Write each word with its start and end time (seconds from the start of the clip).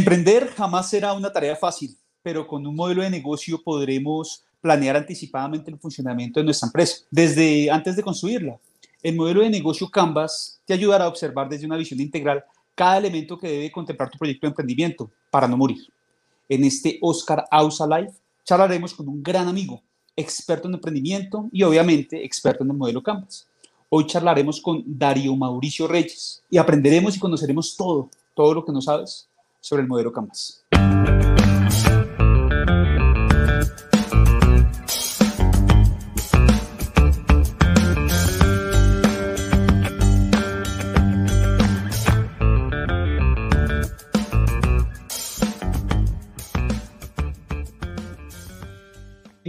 Emprender 0.00 0.48
jamás 0.56 0.88
será 0.88 1.12
una 1.12 1.30
tarea 1.30 1.54
fácil, 1.54 1.94
pero 2.22 2.46
con 2.46 2.66
un 2.66 2.74
modelo 2.74 3.02
de 3.02 3.10
negocio 3.10 3.62
podremos 3.62 4.42
planear 4.62 4.96
anticipadamente 4.96 5.70
el 5.70 5.78
funcionamiento 5.78 6.40
de 6.40 6.44
nuestra 6.44 6.68
empresa, 6.68 7.04
desde 7.10 7.70
antes 7.70 7.96
de 7.96 8.02
construirla. 8.02 8.58
El 9.02 9.16
modelo 9.16 9.42
de 9.42 9.50
negocio 9.50 9.90
Canvas 9.90 10.58
te 10.64 10.72
ayudará 10.72 11.04
a 11.04 11.08
observar 11.08 11.50
desde 11.50 11.66
una 11.66 11.76
visión 11.76 12.00
integral 12.00 12.42
cada 12.74 12.96
elemento 12.96 13.38
que 13.38 13.50
debe 13.50 13.70
contemplar 13.70 14.08
tu 14.08 14.16
proyecto 14.16 14.46
de 14.46 14.52
emprendimiento 14.52 15.10
para 15.30 15.46
no 15.46 15.58
morir. 15.58 15.86
En 16.48 16.64
este 16.64 16.98
Oscar 17.02 17.44
Ausa 17.50 17.86
Live 17.86 18.14
charlaremos 18.42 18.94
con 18.94 19.06
un 19.06 19.22
gran 19.22 19.48
amigo, 19.48 19.82
experto 20.16 20.66
en 20.66 20.76
emprendimiento 20.76 21.50
y 21.52 21.62
obviamente 21.62 22.24
experto 22.24 22.64
en 22.64 22.70
el 22.70 22.76
modelo 22.78 23.02
Canvas. 23.02 23.46
Hoy 23.90 24.06
charlaremos 24.06 24.62
con 24.62 24.82
Darío 24.86 25.36
Mauricio 25.36 25.86
Reyes 25.86 26.42
y 26.48 26.56
aprenderemos 26.56 27.18
y 27.18 27.20
conoceremos 27.20 27.76
todo, 27.76 28.08
todo 28.34 28.54
lo 28.54 28.64
que 28.64 28.72
no 28.72 28.80
sabes 28.80 29.28
sobre 29.60 29.82
el 29.82 29.88
modelo 29.88 30.12
Canvas. 30.12 30.64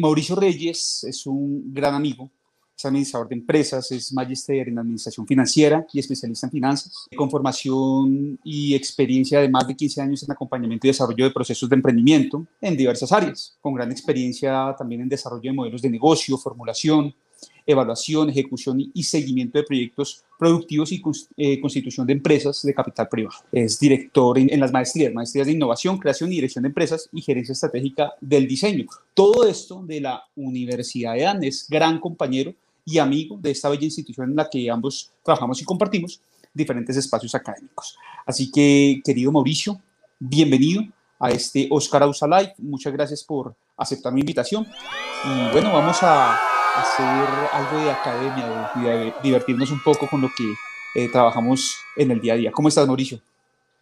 Mauricio 0.01 0.35
Reyes 0.35 1.03
es 1.07 1.27
un 1.27 1.71
gran 1.71 1.93
amigo, 1.93 2.31
es 2.81 2.85
administrador 2.85 3.29
de 3.29 3.35
empresas, 3.35 3.91
es 3.91 4.11
magister 4.11 4.67
en 4.67 4.79
administración 4.79 5.27
financiera 5.27 5.85
y 5.93 5.99
especialista 5.99 6.47
en 6.47 6.51
finanzas, 6.51 7.07
con 7.15 7.29
formación 7.29 8.39
y 8.43 8.73
experiencia 8.73 9.39
de 9.39 9.49
más 9.49 9.67
de 9.67 9.75
15 9.75 10.01
años 10.01 10.23
en 10.23 10.31
acompañamiento 10.31 10.87
y 10.87 10.89
desarrollo 10.89 11.25
de 11.25 11.31
procesos 11.31 11.69
de 11.69 11.75
emprendimiento 11.75 12.45
en 12.59 12.75
diversas 12.75 13.11
áreas, 13.11 13.55
con 13.61 13.73
gran 13.73 13.91
experiencia 13.91 14.75
también 14.77 15.01
en 15.01 15.09
desarrollo 15.09 15.51
de 15.51 15.53
modelos 15.53 15.81
de 15.81 15.89
negocio, 15.89 16.37
formulación, 16.37 17.13
evaluación, 17.65 18.29
ejecución 18.29 18.91
y 18.93 19.03
seguimiento 19.03 19.57
de 19.57 19.63
proyectos 19.63 20.23
productivos 20.37 20.91
y 20.91 21.01
eh, 21.37 21.59
constitución 21.59 22.07
de 22.07 22.13
empresas 22.13 22.61
de 22.63 22.73
capital 22.73 23.07
privado. 23.07 23.37
Es 23.51 23.79
director 23.79 24.37
en, 24.37 24.59
las 24.59 24.71
maestrías, 24.71 25.13
maestrías 25.13 25.47
de 25.47 25.53
innovación, 25.53 25.97
creación 25.97 26.31
y 26.31 26.35
dirección 26.35 26.63
de 26.63 26.69
empresas 26.69 27.09
y 27.13 27.21
gerencia 27.21 27.53
estratégica 27.53 28.13
del 28.19 28.47
diseño. 28.47 28.85
Todo 29.13 29.47
esto 29.47 29.83
de 29.85 30.01
la 30.01 30.23
Universidad 30.35 31.13
de 31.13 31.25
Andes, 31.25 31.67
gran 31.69 31.99
compañero 31.99 32.53
y 32.85 32.97
amigo 32.97 33.37
de 33.39 33.51
esta 33.51 33.69
bella 33.69 33.85
institución 33.85 34.29
en 34.29 34.35
la 34.35 34.49
que 34.49 34.69
ambos 34.69 35.11
trabajamos 35.23 35.61
y 35.61 35.65
compartimos 35.65 36.21
diferentes 36.53 36.97
espacios 36.97 37.33
académicos. 37.35 37.97
Así 38.25 38.51
que, 38.51 39.01
querido 39.03 39.31
Mauricio, 39.31 39.81
bienvenido 40.19 40.83
a 41.19 41.31
este 41.31 41.67
Oscar 41.71 42.03
Ausa 42.03 42.27
Live. 42.27 42.53
Muchas 42.57 42.91
gracias 42.93 43.23
por 43.23 43.55
aceptar 43.77 44.11
mi 44.13 44.21
invitación. 44.21 44.67
Y 45.23 45.51
bueno, 45.51 45.71
vamos 45.71 46.01
a 46.01 46.35
hacer 46.75 47.29
algo 47.53 47.83
de 47.83 47.91
academia, 47.91 48.71
de, 48.75 49.13
divertirnos 49.23 49.71
un 49.71 49.81
poco 49.83 50.07
con 50.07 50.21
lo 50.21 50.29
que 50.35 50.53
eh, 50.95 51.09
trabajamos 51.09 51.77
en 51.95 52.11
el 52.11 52.19
día 52.19 52.33
a 52.33 52.37
día. 52.37 52.51
¿Cómo 52.51 52.67
estás, 52.67 52.87
Mauricio? 52.87 53.21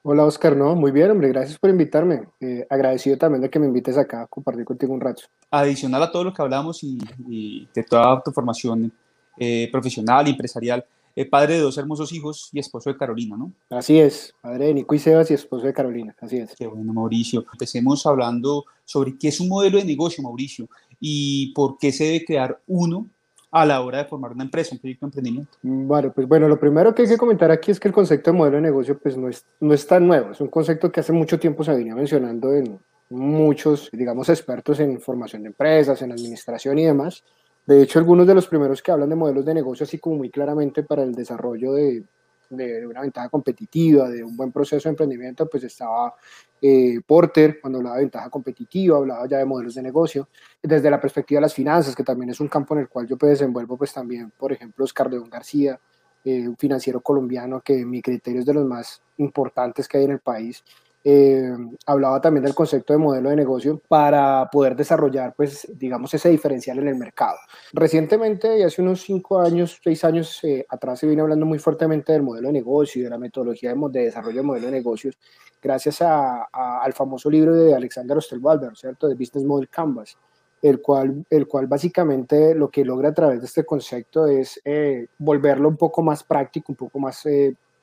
Hola, 0.02 0.26
Oscar. 0.26 0.56
No, 0.56 0.76
muy 0.76 0.92
bien, 0.92 1.12
hombre. 1.12 1.28
Gracias 1.28 1.60
por 1.60 1.70
invitarme. 1.70 2.24
Eh, 2.40 2.66
agradecido 2.70 3.18
también 3.18 3.42
de 3.42 3.50
que 3.50 3.60
me 3.60 3.66
invites 3.66 3.98
acá 3.98 4.22
a 4.22 4.28
compartir 4.28 4.64
contigo 4.64 4.94
un 4.94 5.02
rato. 5.02 5.24
Adicional 5.52 6.04
a 6.04 6.12
todo 6.12 6.24
lo 6.24 6.34
que 6.34 6.42
hablamos 6.42 6.84
y, 6.84 7.68
de 7.74 7.84
toda 7.84 8.22
tu 8.24 8.32
formación 8.32 8.92
eh, 9.38 9.68
profesional 9.72 10.28
y 10.28 10.32
empresarial, 10.32 10.86
padre 11.30 11.56
de 11.56 11.62
dos 11.62 11.78
hermosos 11.78 12.14
hijos 12.14 12.50
y 12.54 12.60
esposo 12.60 12.90
de 12.90 12.98
Carolina, 12.98 13.36
¿no? 13.36 13.52
Así 13.70 14.00
es, 14.00 14.34
padre 14.42 14.68
de 14.68 14.74
Nico 14.76 14.96
y 14.96 15.00
Sebas 15.00 15.30
y 15.32 15.34
esposo 15.34 15.66
de 15.66 15.74
Carolina, 15.74 16.16
así 16.22 16.38
es. 16.38 16.56
Qué 16.56 16.68
bueno, 16.68 16.94
Mauricio. 16.94 17.46
Empecemos 17.52 18.06
hablando 18.06 18.66
sobre 18.86 19.18
qué 19.18 19.28
es 19.28 19.40
un 19.40 19.50
modelo 19.50 19.80
de 19.80 19.86
negocio, 19.86 20.24
Mauricio 20.24 20.70
y 21.00 21.52
por 21.54 21.78
qué 21.78 21.92
se 21.92 22.06
debe 22.06 22.26
crear 22.26 22.62
uno 22.68 23.08
a 23.52 23.66
la 23.66 23.82
hora 23.82 24.00
de 24.00 24.06
formar 24.06 24.32
una 24.32 24.44
empresa, 24.44 24.76
un 24.76 24.80
proyecto 24.80 25.06
de 25.06 25.10
emprendimiento? 25.10 25.58
Bueno, 25.62 26.12
pues 26.14 26.28
bueno, 26.28 26.48
lo 26.48 26.60
primero 26.60 26.94
que 26.94 27.04
hay 27.04 27.08
que 27.08 27.18
comentar 27.18 27.52
aquí 27.52 27.72
es 27.72 27.80
que 27.80 27.88
el 27.88 27.94
concepto 27.94 28.32
de 28.32 28.38
modelo 28.38 28.58
de 28.58 28.62
negocio 28.62 28.98
pues 28.98 29.18
no 29.18 29.28
es, 29.28 29.46
no 29.60 29.74
es 29.74 29.86
tan 29.88 30.08
nuevo, 30.08 30.32
es 30.32 30.42
un 30.42 30.50
concepto 30.50 30.92
que 30.92 31.00
hace 31.00 31.14
mucho 31.14 31.40
tiempo 31.40 31.64
se 31.64 31.74
venía 31.74 31.96
mencionando 31.96 32.54
en 32.54 32.80
muchos, 33.10 33.90
digamos, 33.92 34.30
expertos 34.30 34.80
en 34.80 35.02
formación 35.02 35.44
de 35.44 35.48
empresas, 35.48 36.02
en 36.02 36.12
administración 36.12 36.78
y 36.78 36.86
demás. 36.86 37.24
De 37.66 37.82
hecho, 37.82 38.00
algunos 38.00 38.28
de 38.28 38.36
los 38.36 38.48
primeros 38.48 38.82
que 38.82 38.92
hablan 38.92 39.10
de 39.10 39.16
modelos 39.16 39.46
de 39.46 39.54
negocio 39.54 39.84
así 39.84 39.98
como 39.98 40.18
muy 40.18 40.30
claramente 40.30 40.84
para 40.84 41.04
el 41.04 41.14
desarrollo 41.14 41.74
de, 41.74 42.04
de 42.50 42.86
una 42.88 43.02
ventaja 43.02 43.30
competitiva, 43.30 44.10
de 44.10 44.24
un 44.24 44.36
buen 44.36 44.52
proceso 44.52 44.90
de 44.90 44.92
emprendimiento, 44.92 45.48
pues 45.48 45.64
estaba 45.64 46.16
eh, 46.62 47.00
Porter 47.06 47.60
cuando 47.62 47.80
hablaba 47.80 47.98
de 47.98 48.04
ventaja 48.04 48.30
competitiva, 48.30 48.98
hablaba 48.98 49.28
ya 49.28 49.38
de 49.38 49.46
modelos 49.46 49.76
de 49.76 49.82
negocio, 49.82 50.28
desde 50.62 50.90
la 50.90 51.00
perspectiva 51.00 51.38
de 51.38 51.44
las 51.44 51.54
finanzas, 51.54 51.96
que 51.96 52.04
también 52.04 52.32
es 52.32 52.40
un 52.40 52.48
campo 52.48 52.74
en 52.74 52.82
el 52.82 52.90
cual 52.90 53.08
yo 53.08 53.18
pues 53.18 53.32
desenvuelvo 53.32 53.78
pues 53.78 53.94
también, 53.94 54.32
por 54.38 54.52
ejemplo, 54.52 54.84
Oscar 54.84 55.10
León 55.10 55.30
García, 55.30 55.80
eh, 56.26 56.48
un 56.48 56.58
financiero 56.58 57.02
colombiano 57.02 57.62
que 57.62 57.86
mi 57.86 58.02
criterio 58.02 58.42
es 58.42 58.46
de 58.46 58.54
los 58.54 58.66
más 58.66 59.02
importantes 59.18 59.88
que 59.88 60.00
hay 60.00 60.04
en 60.06 60.12
el 60.12 60.20
país, 60.20 60.64
eh, 61.04 61.56
hablaba 61.86 62.20
también 62.20 62.44
del 62.44 62.54
concepto 62.54 62.92
de 62.92 63.00
modelo 63.00 63.30
de 63.30 63.36
negocio 63.38 63.82
para 63.88 64.50
poder 64.52 64.76
desarrollar, 64.76 65.34
pues, 65.36 65.68
digamos, 65.78 66.14
ese 66.14 66.30
diferencial 66.30 66.78
en 66.80 66.90
el 66.90 66.96
mercado. 66.96 67.38
Recientemente, 67.72 68.64
hace 68.64 68.82
unos 68.82 69.02
cinco 69.02 69.40
años, 69.40 69.80
seis 69.82 70.04
años 70.04 70.44
eh, 70.44 70.66
atrás, 70.68 71.00
se 71.00 71.08
viene 71.08 71.22
hablando 71.22 71.46
muy 71.46 71.60
fuertemente 71.60 72.12
del 72.12 72.24
modelo 72.24 72.48
de 72.48 72.54
negocio 72.54 73.00
y 73.00 73.04
de 73.06 73.10
la 73.10 73.18
metodología 73.18 73.74
de, 73.74 74.04
desarrollo 74.04 74.38
de 74.38 74.44
modelo 74.44 74.66
de 74.66 74.72
negocios, 74.74 75.18
gracias 75.62 76.02
al 76.02 76.94
famoso 76.94 77.30
libro 77.30 77.56
de 77.56 77.74
Alexander 77.74 78.18
Osterwalder, 78.18 78.76
¿cierto?, 78.76 79.08
de 79.08 79.16
Business 79.16 79.46
Model 79.46 79.70
Canvas, 79.70 80.18
el 80.62 80.82
cual, 80.82 81.26
el 81.30 81.48
cual 81.48 81.68
básicamente 81.68 82.54
lo 82.56 82.70
que 82.70 82.84
logra 82.84 83.10
a 83.10 83.14
través 83.14 83.40
de 83.40 83.46
este 83.46 83.66
concepto 83.66 84.28
es 84.28 84.60
eh, 84.66 85.08
volverlo 85.18 85.70
un 85.70 85.78
poco 85.78 86.02
más 86.02 86.24
práctico, 86.24 86.74
un 86.74 86.76
poco 86.76 87.00
más, 87.00 87.26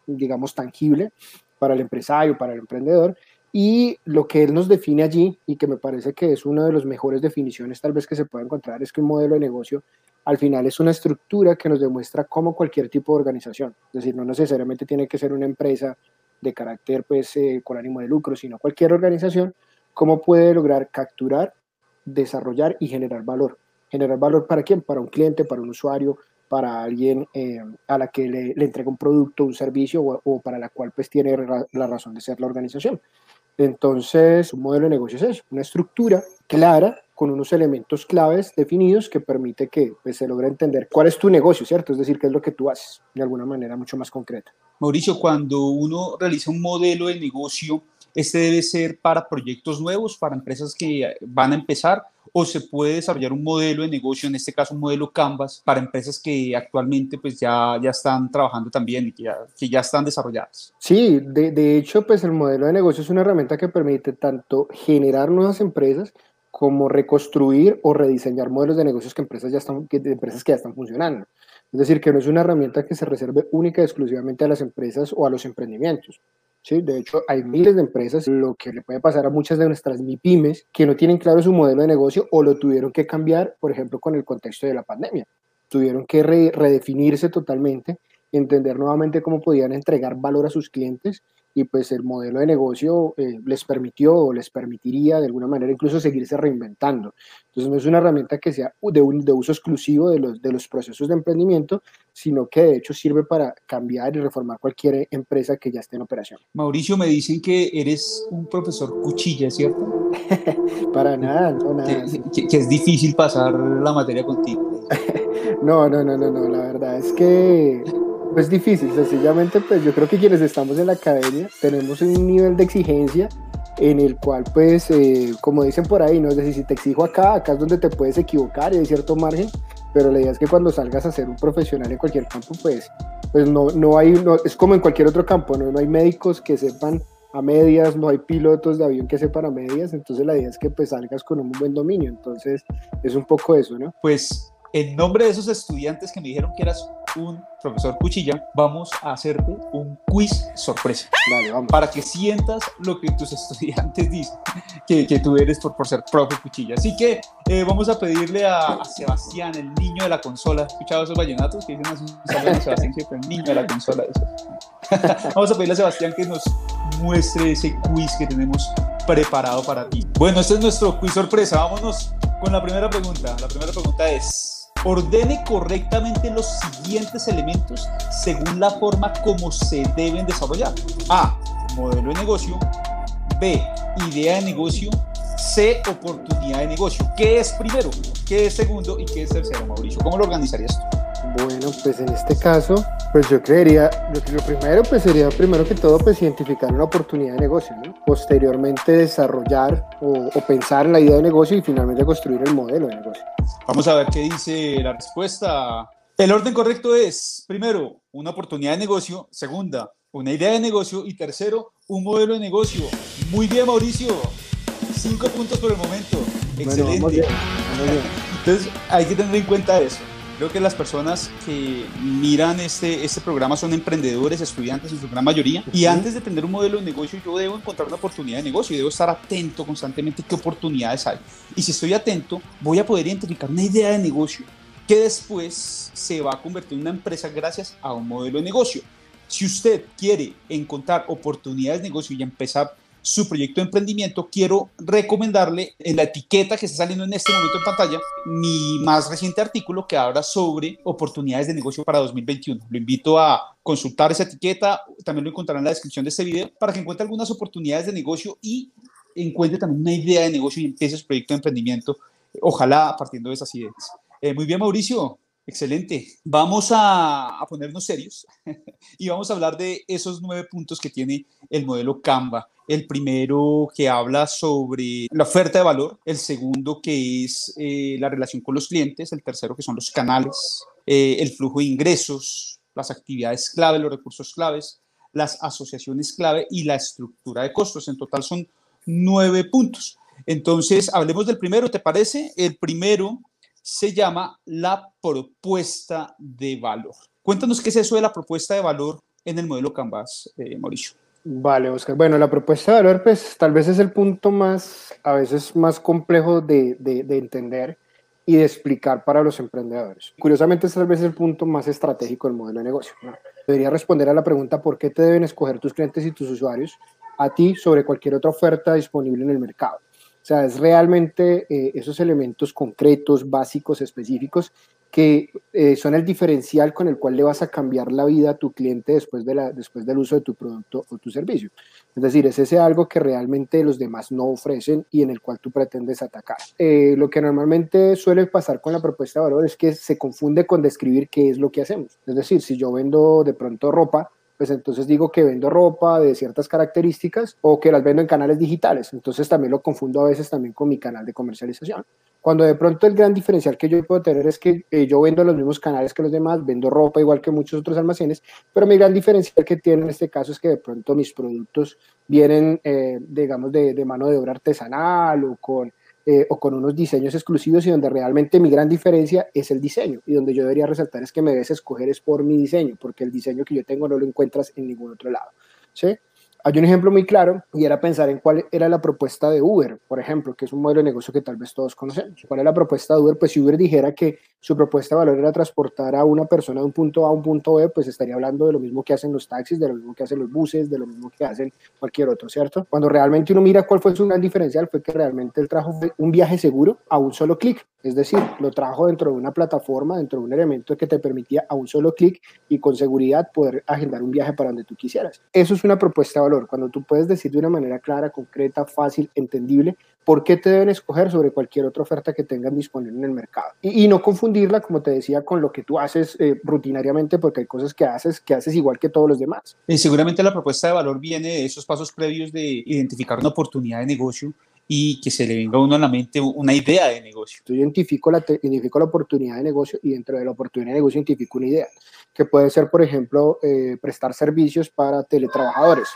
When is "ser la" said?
32.21-32.47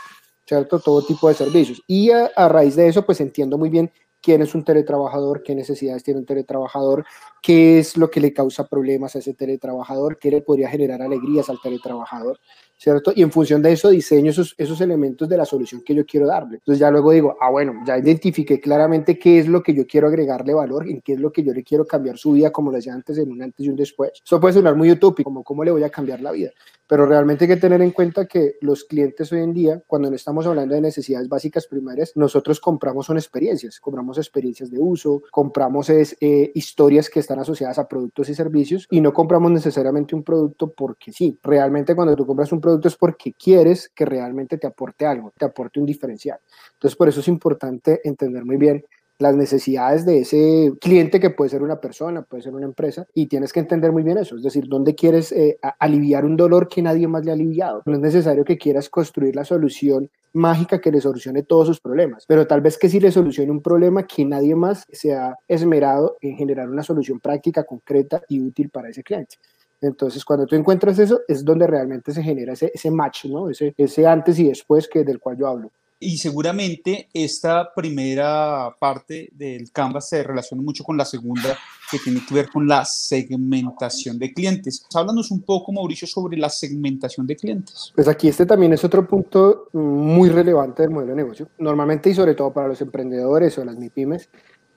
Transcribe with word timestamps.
¿Cierto? 0.45 0.79
Todo 0.79 1.05
tipo 1.05 1.27
de 1.27 1.35
servicios. 1.35 1.81
Y 1.87 2.11
a, 2.11 2.29
raíz 2.47 2.75
de 2.75 2.87
eso, 2.87 3.05
pues 3.05 3.21
entiendo 3.21 3.57
muy 3.57 3.69
bien 3.69 3.91
quién 4.21 4.41
es 4.41 4.53
un 4.53 4.63
teletrabajador, 4.63 5.41
qué 5.43 5.55
necesidades 5.55 6.03
tiene 6.03 6.19
un 6.19 6.25
teletrabajador, 6.25 7.05
qué 7.41 7.79
es 7.79 7.97
lo 7.97 8.11
que 8.11 8.19
le 8.21 8.33
causa 8.33 8.67
problemas 8.67 9.15
a 9.15 9.19
ese 9.19 9.33
teletrabajador, 9.33 10.19
qué 10.19 10.29
le 10.29 10.41
podría 10.41 10.69
generar 10.69 11.01
alegrías 11.01 11.49
al 11.49 11.59
teletrabajador. 11.61 12.39
¿cierto? 12.81 13.13
Y 13.15 13.21
en 13.21 13.31
función 13.31 13.61
de 13.61 13.71
eso 13.73 13.91
diseño 13.91 14.31
esos, 14.31 14.55
esos 14.57 14.81
elementos 14.81 15.29
de 15.29 15.37
la 15.37 15.45
solución 15.45 15.83
que 15.85 15.93
yo 15.93 16.03
quiero 16.03 16.25
darle. 16.25 16.55
Entonces 16.55 16.79
ya 16.79 16.89
luego 16.89 17.11
digo, 17.11 17.37
ah, 17.39 17.51
bueno, 17.51 17.75
ya 17.85 17.95
identifiqué 17.95 18.59
claramente 18.59 19.19
qué 19.19 19.37
es 19.37 19.47
lo 19.47 19.61
que 19.61 19.75
yo 19.75 19.85
quiero 19.85 20.07
agregarle 20.07 20.55
valor, 20.55 20.89
en 20.89 20.99
qué 21.01 21.13
es 21.13 21.19
lo 21.19 21.31
que 21.31 21.43
yo 21.43 21.53
le 21.53 21.63
quiero 21.63 21.85
cambiar 21.85 22.17
su 22.17 22.31
vida, 22.31 22.51
como 22.51 22.71
lo 22.71 22.77
decía 22.77 22.95
antes, 22.95 23.19
en 23.19 23.31
un 23.31 23.43
antes 23.43 23.63
y 23.63 23.69
un 23.69 23.75
después. 23.75 24.13
Eso 24.25 24.39
puede 24.39 24.55
sonar 24.55 24.75
muy 24.75 24.89
utópico, 24.89 25.29
como 25.29 25.43
cómo 25.43 25.63
le 25.63 25.69
voy 25.69 25.83
a 25.83 25.91
cambiar 25.91 26.21
la 26.21 26.31
vida, 26.31 26.49
pero 26.91 27.05
realmente 27.05 27.45
hay 27.45 27.47
que 27.47 27.55
tener 27.55 27.81
en 27.81 27.91
cuenta 27.91 28.25
que 28.25 28.57
los 28.59 28.83
clientes 28.83 29.31
hoy 29.31 29.39
en 29.39 29.53
día, 29.53 29.81
cuando 29.87 30.09
no 30.09 30.15
estamos 30.17 30.45
hablando 30.45 30.75
de 30.75 30.81
necesidades 30.81 31.29
básicas 31.29 31.65
primarias, 31.65 32.11
nosotros 32.15 32.59
compramos 32.59 33.05
son 33.05 33.15
experiencias, 33.15 33.79
compramos 33.79 34.17
experiencias 34.17 34.69
de 34.69 34.77
uso, 34.77 35.23
compramos 35.31 35.89
es, 35.89 36.17
eh, 36.19 36.51
historias 36.53 37.09
que 37.09 37.21
están 37.21 37.39
asociadas 37.39 37.79
a 37.79 37.87
productos 37.87 38.27
y 38.27 38.35
servicios 38.35 38.87
y 38.91 38.99
no 38.99 39.13
compramos 39.13 39.53
necesariamente 39.53 40.15
un 40.15 40.23
producto 40.23 40.73
porque 40.73 41.13
sí. 41.13 41.39
Realmente 41.41 41.95
cuando 41.95 42.13
tú 42.13 42.27
compras 42.27 42.51
un 42.51 42.59
producto, 42.59 42.89
es 42.89 42.97
porque 42.97 43.31
quieres 43.41 43.87
que 43.95 44.03
realmente 44.03 44.57
te 44.57 44.67
aporte 44.67 45.05
algo, 45.05 45.31
te 45.37 45.45
aporte 45.45 45.79
un 45.79 45.85
diferencial. 45.85 46.39
Entonces, 46.73 46.97
por 46.97 47.07
eso 47.07 47.21
es 47.21 47.27
importante 47.29 48.01
entender 48.03 48.43
muy 48.43 48.57
bien 48.57 48.83
las 49.21 49.35
necesidades 49.35 50.05
de 50.05 50.19
ese 50.19 50.73
cliente 50.81 51.19
que 51.19 51.29
puede 51.29 51.49
ser 51.49 51.63
una 51.63 51.79
persona, 51.79 52.23
puede 52.23 52.43
ser 52.43 52.53
una 52.53 52.65
empresa, 52.65 53.07
y 53.13 53.27
tienes 53.27 53.53
que 53.53 53.59
entender 53.59 53.91
muy 53.91 54.03
bien 54.03 54.17
eso, 54.17 54.35
es 54.35 54.43
decir, 54.43 54.67
dónde 54.67 54.95
quieres 54.95 55.31
eh, 55.31 55.59
aliviar 55.79 56.25
un 56.25 56.35
dolor 56.35 56.67
que 56.67 56.81
nadie 56.81 57.07
más 57.07 57.23
le 57.23 57.31
ha 57.31 57.33
aliviado. 57.33 57.83
No 57.85 57.93
es 57.93 57.99
necesario 57.99 58.43
que 58.43 58.57
quieras 58.57 58.89
construir 58.89 59.35
la 59.35 59.45
solución 59.45 60.09
mágica 60.33 60.79
que 60.79 60.91
le 60.91 61.01
solucione 61.01 61.43
todos 61.43 61.67
sus 61.67 61.79
problemas, 61.79 62.25
pero 62.27 62.47
tal 62.47 62.61
vez 62.61 62.77
que 62.77 62.89
sí 62.89 62.99
le 62.99 63.11
solucione 63.11 63.51
un 63.51 63.61
problema 63.61 64.03
que 64.03 64.25
nadie 64.25 64.55
más 64.55 64.85
se 64.91 65.13
ha 65.13 65.35
esmerado 65.47 66.17
en 66.21 66.35
generar 66.37 66.69
una 66.69 66.83
solución 66.83 67.19
práctica, 67.19 67.63
concreta 67.63 68.23
y 68.27 68.41
útil 68.41 68.69
para 68.69 68.89
ese 68.89 69.03
cliente. 69.03 69.35
Entonces, 69.81 70.23
cuando 70.23 70.45
tú 70.45 70.55
encuentras 70.55 70.99
eso, 70.99 71.21
es 71.27 71.43
donde 71.43 71.65
realmente 71.65 72.11
se 72.11 72.21
genera 72.21 72.53
ese, 72.53 72.71
ese 72.73 72.91
match, 72.91 73.25
¿no? 73.25 73.49
Ese, 73.49 73.73
ese 73.77 74.05
antes 74.05 74.37
y 74.37 74.47
después 74.47 74.87
que 74.87 75.03
del 75.03 75.19
cual 75.19 75.37
yo 75.37 75.47
hablo. 75.47 75.71
Y 76.03 76.17
seguramente 76.17 77.09
esta 77.13 77.71
primera 77.75 78.75
parte 78.79 79.29
del 79.33 79.71
Canvas 79.71 80.09
se 80.09 80.23
relaciona 80.23 80.63
mucho 80.63 80.83
con 80.83 80.97
la 80.97 81.05
segunda, 81.05 81.55
que 81.91 81.99
tiene 81.99 82.25
que 82.27 82.33
ver 82.33 82.49
con 82.49 82.67
la 82.67 82.83
segmentación 82.85 84.17
de 84.17 84.33
clientes. 84.33 84.83
Háblanos 84.95 85.29
un 85.29 85.43
poco, 85.43 85.71
Mauricio, 85.71 86.07
sobre 86.07 86.37
la 86.37 86.49
segmentación 86.49 87.27
de 87.27 87.35
clientes. 87.35 87.93
Pues 87.93 88.07
aquí 88.07 88.29
este 88.29 88.47
también 88.47 88.73
es 88.73 88.83
otro 88.83 89.07
punto 89.07 89.67
muy 89.73 90.29
relevante 90.29 90.81
del 90.81 90.89
modelo 90.89 91.11
de 91.11 91.17
negocio. 91.17 91.49
Normalmente 91.59 92.09
y 92.09 92.15
sobre 92.15 92.33
todo 92.33 92.51
para 92.51 92.67
los 92.67 92.81
emprendedores 92.81 93.55
o 93.59 93.63
las 93.63 93.77
MIPIMES, 93.77 94.27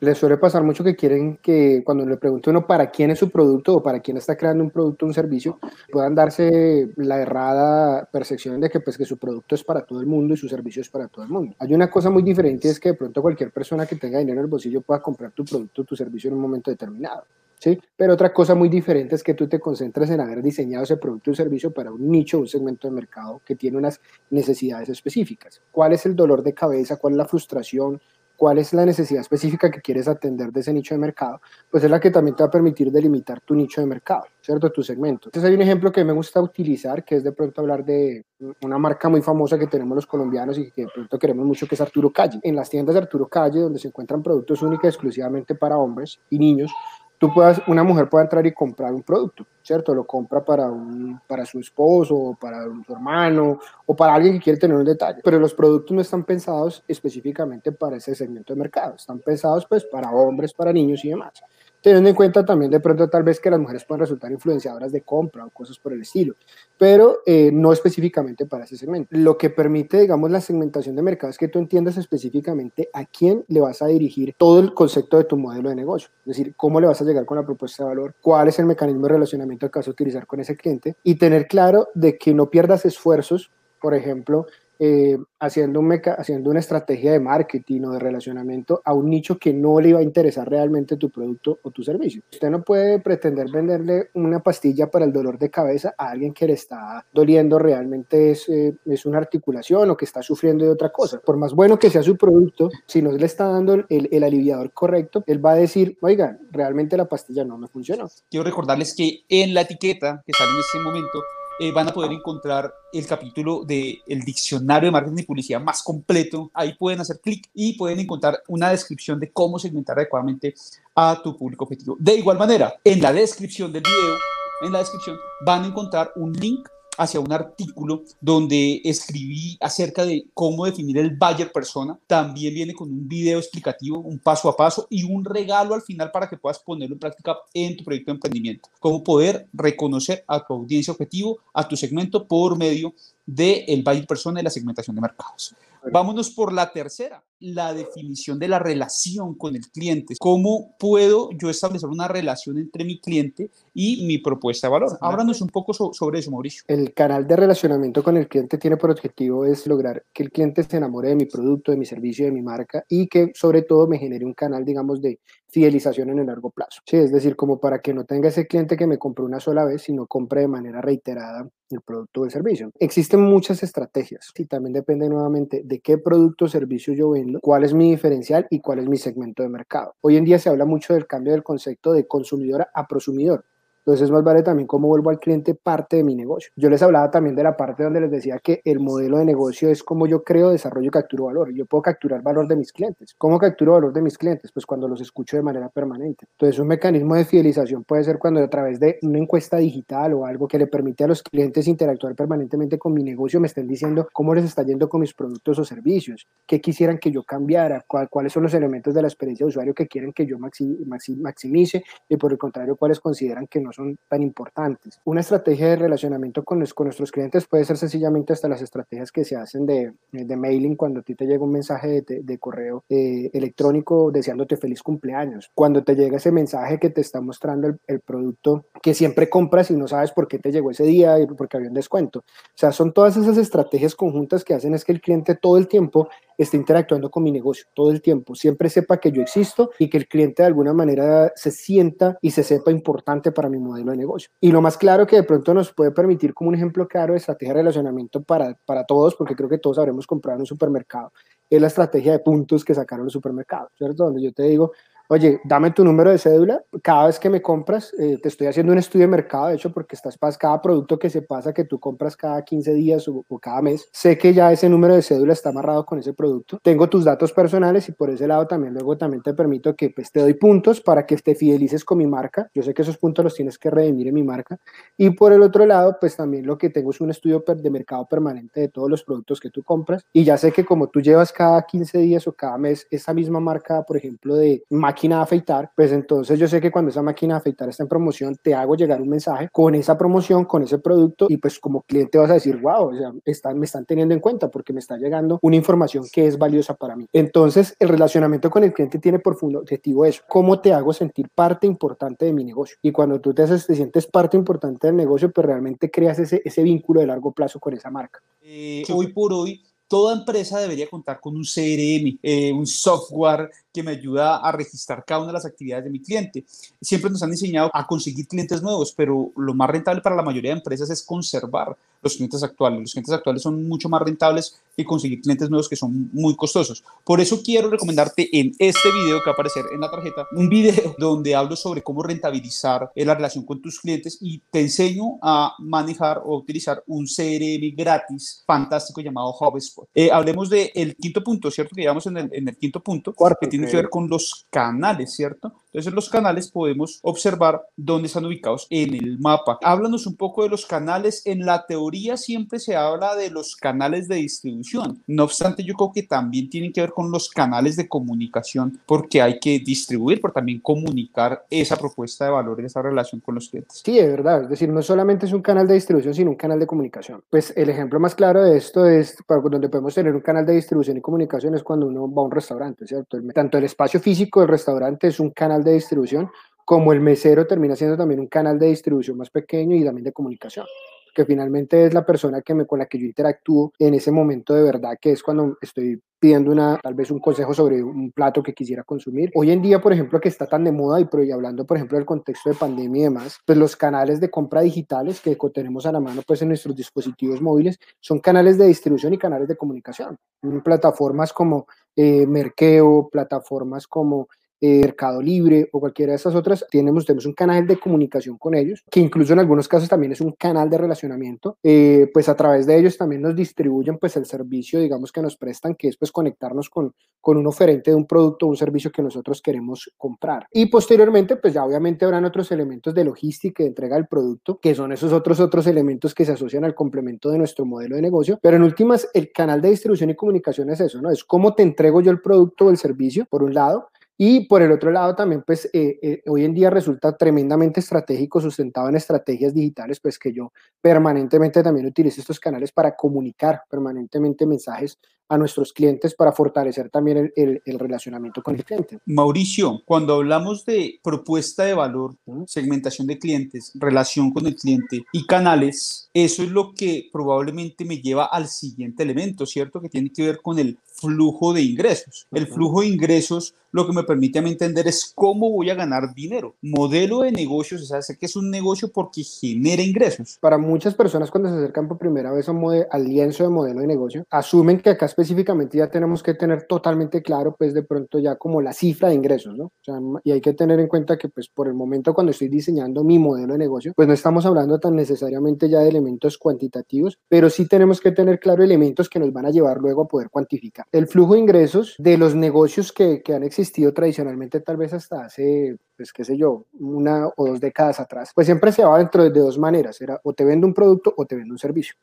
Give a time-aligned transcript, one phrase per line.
[0.00, 3.30] les suele pasar mucho que quieren que cuando le pregunte uno para quién es su
[3.30, 5.58] producto o para quién está creando un producto o un servicio,
[5.90, 10.06] puedan darse la errada percepción de que, pues, que su producto es para todo el
[10.06, 11.56] mundo y su servicio es para todo el mundo.
[11.58, 14.44] Hay una cosa muy diferente, es que de pronto cualquier persona que tenga dinero en
[14.44, 17.24] el bolsillo pueda comprar tu producto o tu servicio en un momento determinado.
[17.56, 17.80] ¿Sí?
[17.96, 21.30] Pero otra cosa muy diferente es que tú te concentres en haber diseñado ese producto
[21.30, 25.62] o servicio para un nicho, un segmento de mercado que tiene unas necesidades específicas.
[25.70, 26.96] ¿Cuál es el dolor de cabeza?
[26.96, 28.02] ¿Cuál es la frustración?
[28.36, 31.90] Cuál es la necesidad específica que quieres atender de ese nicho de mercado, pues es
[31.90, 34.70] la que también te va a permitir delimitar tu nicho de mercado, ¿cierto?
[34.70, 35.28] Tu segmento.
[35.28, 38.24] Entonces hay un ejemplo que me gusta utilizar, que es de pronto hablar de
[38.62, 41.74] una marca muy famosa que tenemos los colombianos y que de pronto queremos mucho, que
[41.74, 42.40] es Arturo Calle.
[42.42, 46.38] En las tiendas de Arturo Calle, donde se encuentran productos únicos exclusivamente para hombres y
[46.38, 46.72] niños,
[47.18, 49.94] tú puedas, una mujer puede entrar y comprar un producto, ¿cierto?
[49.94, 54.58] Lo compra para, un, para su esposo, para su hermano, o para alguien que quiere
[54.58, 55.20] tener un detalle.
[55.22, 59.84] Pero los productos no están pensados específicamente para ese segmento de mercado, están pensados pues
[59.84, 61.42] para hombres, para niños y demás
[61.84, 65.02] teniendo en cuenta también de pronto tal vez que las mujeres pueden resultar influenciadoras de
[65.02, 66.34] compra o cosas por el estilo,
[66.78, 69.08] pero eh, no específicamente para ese segmento.
[69.10, 73.44] Lo que permite, digamos, la segmentación de mercado es que tú entiendas específicamente a quién
[73.48, 76.80] le vas a dirigir todo el concepto de tu modelo de negocio, es decir, cómo
[76.80, 79.70] le vas a llegar con la propuesta de valor, cuál es el mecanismo de relacionamiento
[79.70, 83.50] que vas a utilizar con ese cliente y tener claro de que no pierdas esfuerzos,
[83.78, 84.46] por ejemplo,
[84.86, 89.54] eh, haciendo, un haciendo una estrategia de marketing o de relacionamiento a un nicho que
[89.54, 92.22] no le iba a interesar realmente tu producto o tu servicio.
[92.30, 96.46] Usted no puede pretender venderle una pastilla para el dolor de cabeza a alguien que
[96.46, 100.92] le está doliendo realmente es, eh, es una articulación o que está sufriendo de otra
[100.92, 101.18] cosa.
[101.24, 104.70] Por más bueno que sea su producto, si no le está dando el, el aliviador
[104.72, 108.08] correcto, él va a decir, oiga, realmente la pastilla no me funcionó.
[108.30, 111.22] Quiero recordarles que en la etiqueta que sale en este momento,
[111.58, 115.82] eh, van a poder encontrar el capítulo del el diccionario de marketing y publicidad más
[115.82, 116.50] completo.
[116.54, 120.54] Ahí pueden hacer clic y pueden encontrar una descripción de cómo segmentar adecuadamente
[120.94, 121.96] a tu público objetivo.
[121.98, 124.16] De igual manera, en la descripción del video,
[124.62, 130.26] en la descripción van a encontrar un link hacia un artículo donde escribí acerca de
[130.34, 131.98] cómo definir el buyer persona.
[132.06, 136.10] También viene con un video explicativo, un paso a paso y un regalo al final
[136.10, 138.68] para que puedas ponerlo en práctica en tu proyecto de emprendimiento.
[138.80, 142.94] Cómo poder reconocer a tu audiencia objetivo, a tu segmento por medio
[143.26, 145.54] del el buyer persona y la segmentación de mercados.
[145.92, 150.14] Vámonos por la tercera, la definición de la relación con el cliente.
[150.18, 154.98] ¿Cómo puedo yo establecer una relación entre mi cliente y mi propuesta de valor?
[155.00, 156.64] Háblanos un poco sobre eso, Mauricio.
[156.68, 160.62] El canal de relacionamiento con el cliente tiene por objetivo es lograr que el cliente
[160.62, 163.86] se enamore de mi producto, de mi servicio, de mi marca y que sobre todo
[163.86, 166.80] me genere un canal, digamos, de fidelización en el largo plazo.
[166.84, 169.64] Sí, es decir, como para que no tenga ese cliente que me compre una sola
[169.64, 172.70] vez, sino compre de manera reiterada el producto o el servicio.
[173.16, 177.74] Muchas estrategias y también depende nuevamente de qué producto o servicio yo vendo, cuál es
[177.74, 179.94] mi diferencial y cuál es mi segmento de mercado.
[180.00, 183.44] Hoy en día se habla mucho del cambio del concepto de consumidor a prosumidor.
[183.86, 186.50] Entonces más vale también cómo vuelvo al cliente parte de mi negocio.
[186.56, 189.68] Yo les hablaba también de la parte donde les decía que el modelo de negocio
[189.68, 191.52] es como yo creo, desarrollo y capturo valor.
[191.52, 193.14] Yo puedo capturar valor de mis clientes.
[193.18, 194.50] ¿Cómo capturo valor de mis clientes?
[194.52, 196.26] Pues cuando los escucho de manera permanente.
[196.32, 200.24] Entonces un mecanismo de fidelización puede ser cuando a través de una encuesta digital o
[200.24, 204.08] algo que le permite a los clientes interactuar permanentemente con mi negocio me estén diciendo
[204.12, 208.32] cómo les está yendo con mis productos o servicios, qué quisieran que yo cambiara, cuáles
[208.32, 212.32] son los elementos de la experiencia de usuario que quieren que yo maximice y por
[212.32, 215.00] el contrario cuáles consideran que no son tan importantes.
[215.04, 219.24] Una estrategia de relacionamiento con, con nuestros clientes puede ser sencillamente hasta las estrategias que
[219.24, 222.84] se hacen de, de mailing cuando a ti te llega un mensaje de, de correo
[222.88, 225.50] eh, electrónico deseándote feliz cumpleaños.
[225.54, 229.70] Cuando te llega ese mensaje que te está mostrando el, el, producto que siempre compras
[229.70, 232.20] y no sabes por qué te llegó ese día y porque había un descuento.
[232.20, 235.68] O sea, son todas esas estrategias conjuntas que hacen es que el cliente todo el
[235.68, 239.88] tiempo esté interactuando con mi negocio todo el tiempo, siempre sepa que yo existo y
[239.88, 243.92] que el cliente de alguna manera se sienta y se sepa importante para mi modelo
[243.92, 244.30] de negocio.
[244.40, 247.18] Y lo más claro que de pronto nos puede permitir como un ejemplo claro de
[247.18, 251.12] estrategia de relacionamiento para, para todos, porque creo que todos habremos comprado en un supermercado,
[251.50, 254.04] es la estrategia de puntos que sacaron los supermercados, ¿cierto?
[254.04, 254.72] Donde yo te digo,
[255.14, 258.72] oye, dame tu número de cédula, cada vez que me compras, eh, te estoy haciendo
[258.72, 261.64] un estudio de mercado, de hecho, porque estás pas cada producto que se pasa que
[261.64, 265.02] tú compras cada 15 días o, o, cada mes, sé que ya ese número de
[265.02, 268.74] cédula está amarrado con ese producto, tengo tus datos personales y por ese lado también
[268.74, 272.06] luego también te permito que pues te doy puntos para que te fidelices con mi
[272.06, 274.58] marca, yo sé que esos puntos los tienes que redimir en mi marca.
[274.96, 278.06] Y por el otro lado, pues también lo que tengo es un estudio de mercado
[278.06, 280.04] permanente de todos los productos que tú compras.
[280.12, 283.40] Y ya sé que como tú llevas cada 15 días o cada mes esa misma
[283.40, 287.34] marca, por ejemplo, de máquina de afeitar, pues entonces yo sé que cuando esa máquina
[287.34, 290.78] de afeitar está en promoción, te hago llegar un mensaje con esa promoción, con ese
[290.78, 294.14] producto y pues como cliente vas a decir, wow, o sea, están, me están teniendo
[294.14, 297.06] en cuenta porque me está llegando una información que es valiosa para mí.
[297.12, 301.66] Entonces, el relacionamiento con el cliente tiene por objetivo eso, cómo te hago sentir parte
[301.66, 302.76] importante de mi negocio.
[302.82, 306.42] Y cuando tú te, haces, te sientes parte importante del negocio, pues realmente creas ese,
[306.44, 308.20] ese vínculo de largo plazo con esa marca.
[308.42, 313.82] Eh, hoy por hoy, toda empresa debería contar con un CRM, eh, un software que
[313.82, 316.44] me ayuda a registrar cada una de las actividades de mi cliente.
[316.80, 320.52] Siempre nos han enseñado a conseguir clientes nuevos, pero lo más rentable para la mayoría
[320.52, 322.80] de empresas es conservar los clientes actuales.
[322.80, 326.84] Los clientes actuales son mucho más rentables que conseguir clientes nuevos que son muy costosos.
[327.04, 330.48] Por eso quiero recomendarte en este video que va a aparecer en la tarjeta, un
[330.48, 335.54] video donde hablo sobre cómo rentabilizar la relación con tus clientes y te enseño a
[335.58, 339.73] manejar o utilizar un CRM gratis fantástico llamado HubSpot.
[339.94, 341.74] Eh, hablemos del el quinto punto, ¿cierto?
[341.74, 344.46] Que llevamos en el, en el quinto punto, Cuarto, que tiene que ver con los
[344.50, 345.52] canales, ¿cierto?
[345.74, 349.58] Entonces, en los canales podemos observar dónde están ubicados en el mapa.
[349.60, 351.22] Háblanos un poco de los canales.
[351.26, 355.02] En la teoría siempre se habla de los canales de distribución.
[355.08, 359.20] No obstante, yo creo que también tienen que ver con los canales de comunicación porque
[359.20, 363.48] hay que distribuir, pero también comunicar esa propuesta de valor y esa relación con los
[363.48, 363.82] clientes.
[363.84, 364.44] Sí, de verdad.
[364.44, 367.20] Es decir, no solamente es un canal de distribución, sino un canal de comunicación.
[367.30, 370.54] Pues el ejemplo más claro de esto es para donde podemos tener un canal de
[370.54, 373.18] distribución y comunicación es cuando uno va a un restaurante, ¿cierto?
[373.32, 376.30] Tanto el espacio físico del restaurante es un canal de distribución,
[376.64, 380.12] como el mesero termina siendo también un canal de distribución más pequeño y también de
[380.12, 380.66] comunicación
[381.14, 384.54] que finalmente es la persona que me, con la que yo interactúo en ese momento
[384.54, 388.42] de verdad, que es cuando estoy pidiendo una, tal vez un consejo sobre un plato
[388.42, 389.30] que quisiera consumir.
[389.34, 391.98] Hoy en día, por ejemplo, que está tan de moda y, y hablando, por ejemplo,
[391.98, 395.92] del contexto de pandemia y demás, pues los canales de compra digitales que tenemos a
[395.92, 400.16] la mano pues en nuestros dispositivos móviles son canales de distribución y canales de comunicación.
[400.64, 404.28] Plataformas como eh, Merkeo, plataformas como
[404.66, 408.54] eh, Mercado Libre o cualquiera de esas otras, tenemos, tenemos un canal de comunicación con
[408.54, 412.34] ellos, que incluso en algunos casos también es un canal de relacionamiento, eh, pues a
[412.34, 415.98] través de ellos también nos distribuyen pues el servicio, digamos, que nos prestan, que es
[415.98, 419.92] pues conectarnos con, con un oferente de un producto o un servicio que nosotros queremos
[419.98, 420.46] comprar.
[420.50, 424.58] Y posteriormente, pues ya obviamente habrán otros elementos de logística y de entrega del producto,
[424.62, 428.02] que son esos otros otros elementos que se asocian al complemento de nuestro modelo de
[428.02, 431.10] negocio, pero en últimas, el canal de distribución y comunicación es eso, ¿no?
[431.10, 434.62] Es cómo te entrego yo el producto o el servicio, por un lado, Y por
[434.62, 438.94] el otro lado también, pues eh, eh, hoy en día resulta tremendamente estratégico, sustentado en
[438.96, 445.38] estrategias digitales, pues que yo permanentemente también utilizo estos canales para comunicar permanentemente mensajes a
[445.38, 448.98] nuestros clientes para fortalecer también el, el, relacionamiento con el cliente.
[449.06, 452.14] Mauricio, cuando hablamos de propuesta de valor,
[452.46, 457.98] segmentación de clientes, relación con el cliente y canales, eso es lo que probablemente me
[457.98, 459.80] lleva al siguiente elemento, ¿cierto?
[459.80, 462.26] Que tiene que ver con el flujo de ingresos.
[462.32, 465.74] El flujo de ingresos lo que me permite a mí entender es cómo voy a
[465.74, 466.54] ganar dinero.
[466.62, 470.38] Modelo de negocios, o sea, sé que es un negocio porque genera ingresos.
[470.40, 474.24] Para muchas personas cuando se acercan por primera vez al lienzo de modelo de negocio,
[474.30, 478.60] asumen que acá específicamente ya tenemos que tener totalmente claro, pues de pronto ya como
[478.60, 479.66] la cifra de ingresos, ¿no?
[479.66, 482.48] O sea, y hay que tener en cuenta que pues por el momento cuando estoy
[482.48, 487.16] diseñando mi modelo de negocio, pues no estamos hablando tan necesariamente ya de elementos cuantitativos,
[487.28, 490.30] pero sí tenemos que tener claro elementos que nos van a llevar luego a poder
[490.30, 490.86] cuantificar.
[490.90, 495.24] El flujo de ingresos de los negocios que, que han existido tradicionalmente tal vez hasta
[495.24, 499.22] hace, pues qué sé yo, una o dos décadas atrás, pues siempre se daba dentro
[499.22, 501.94] de dos maneras, era o te vendo un producto o te vendo un servicio,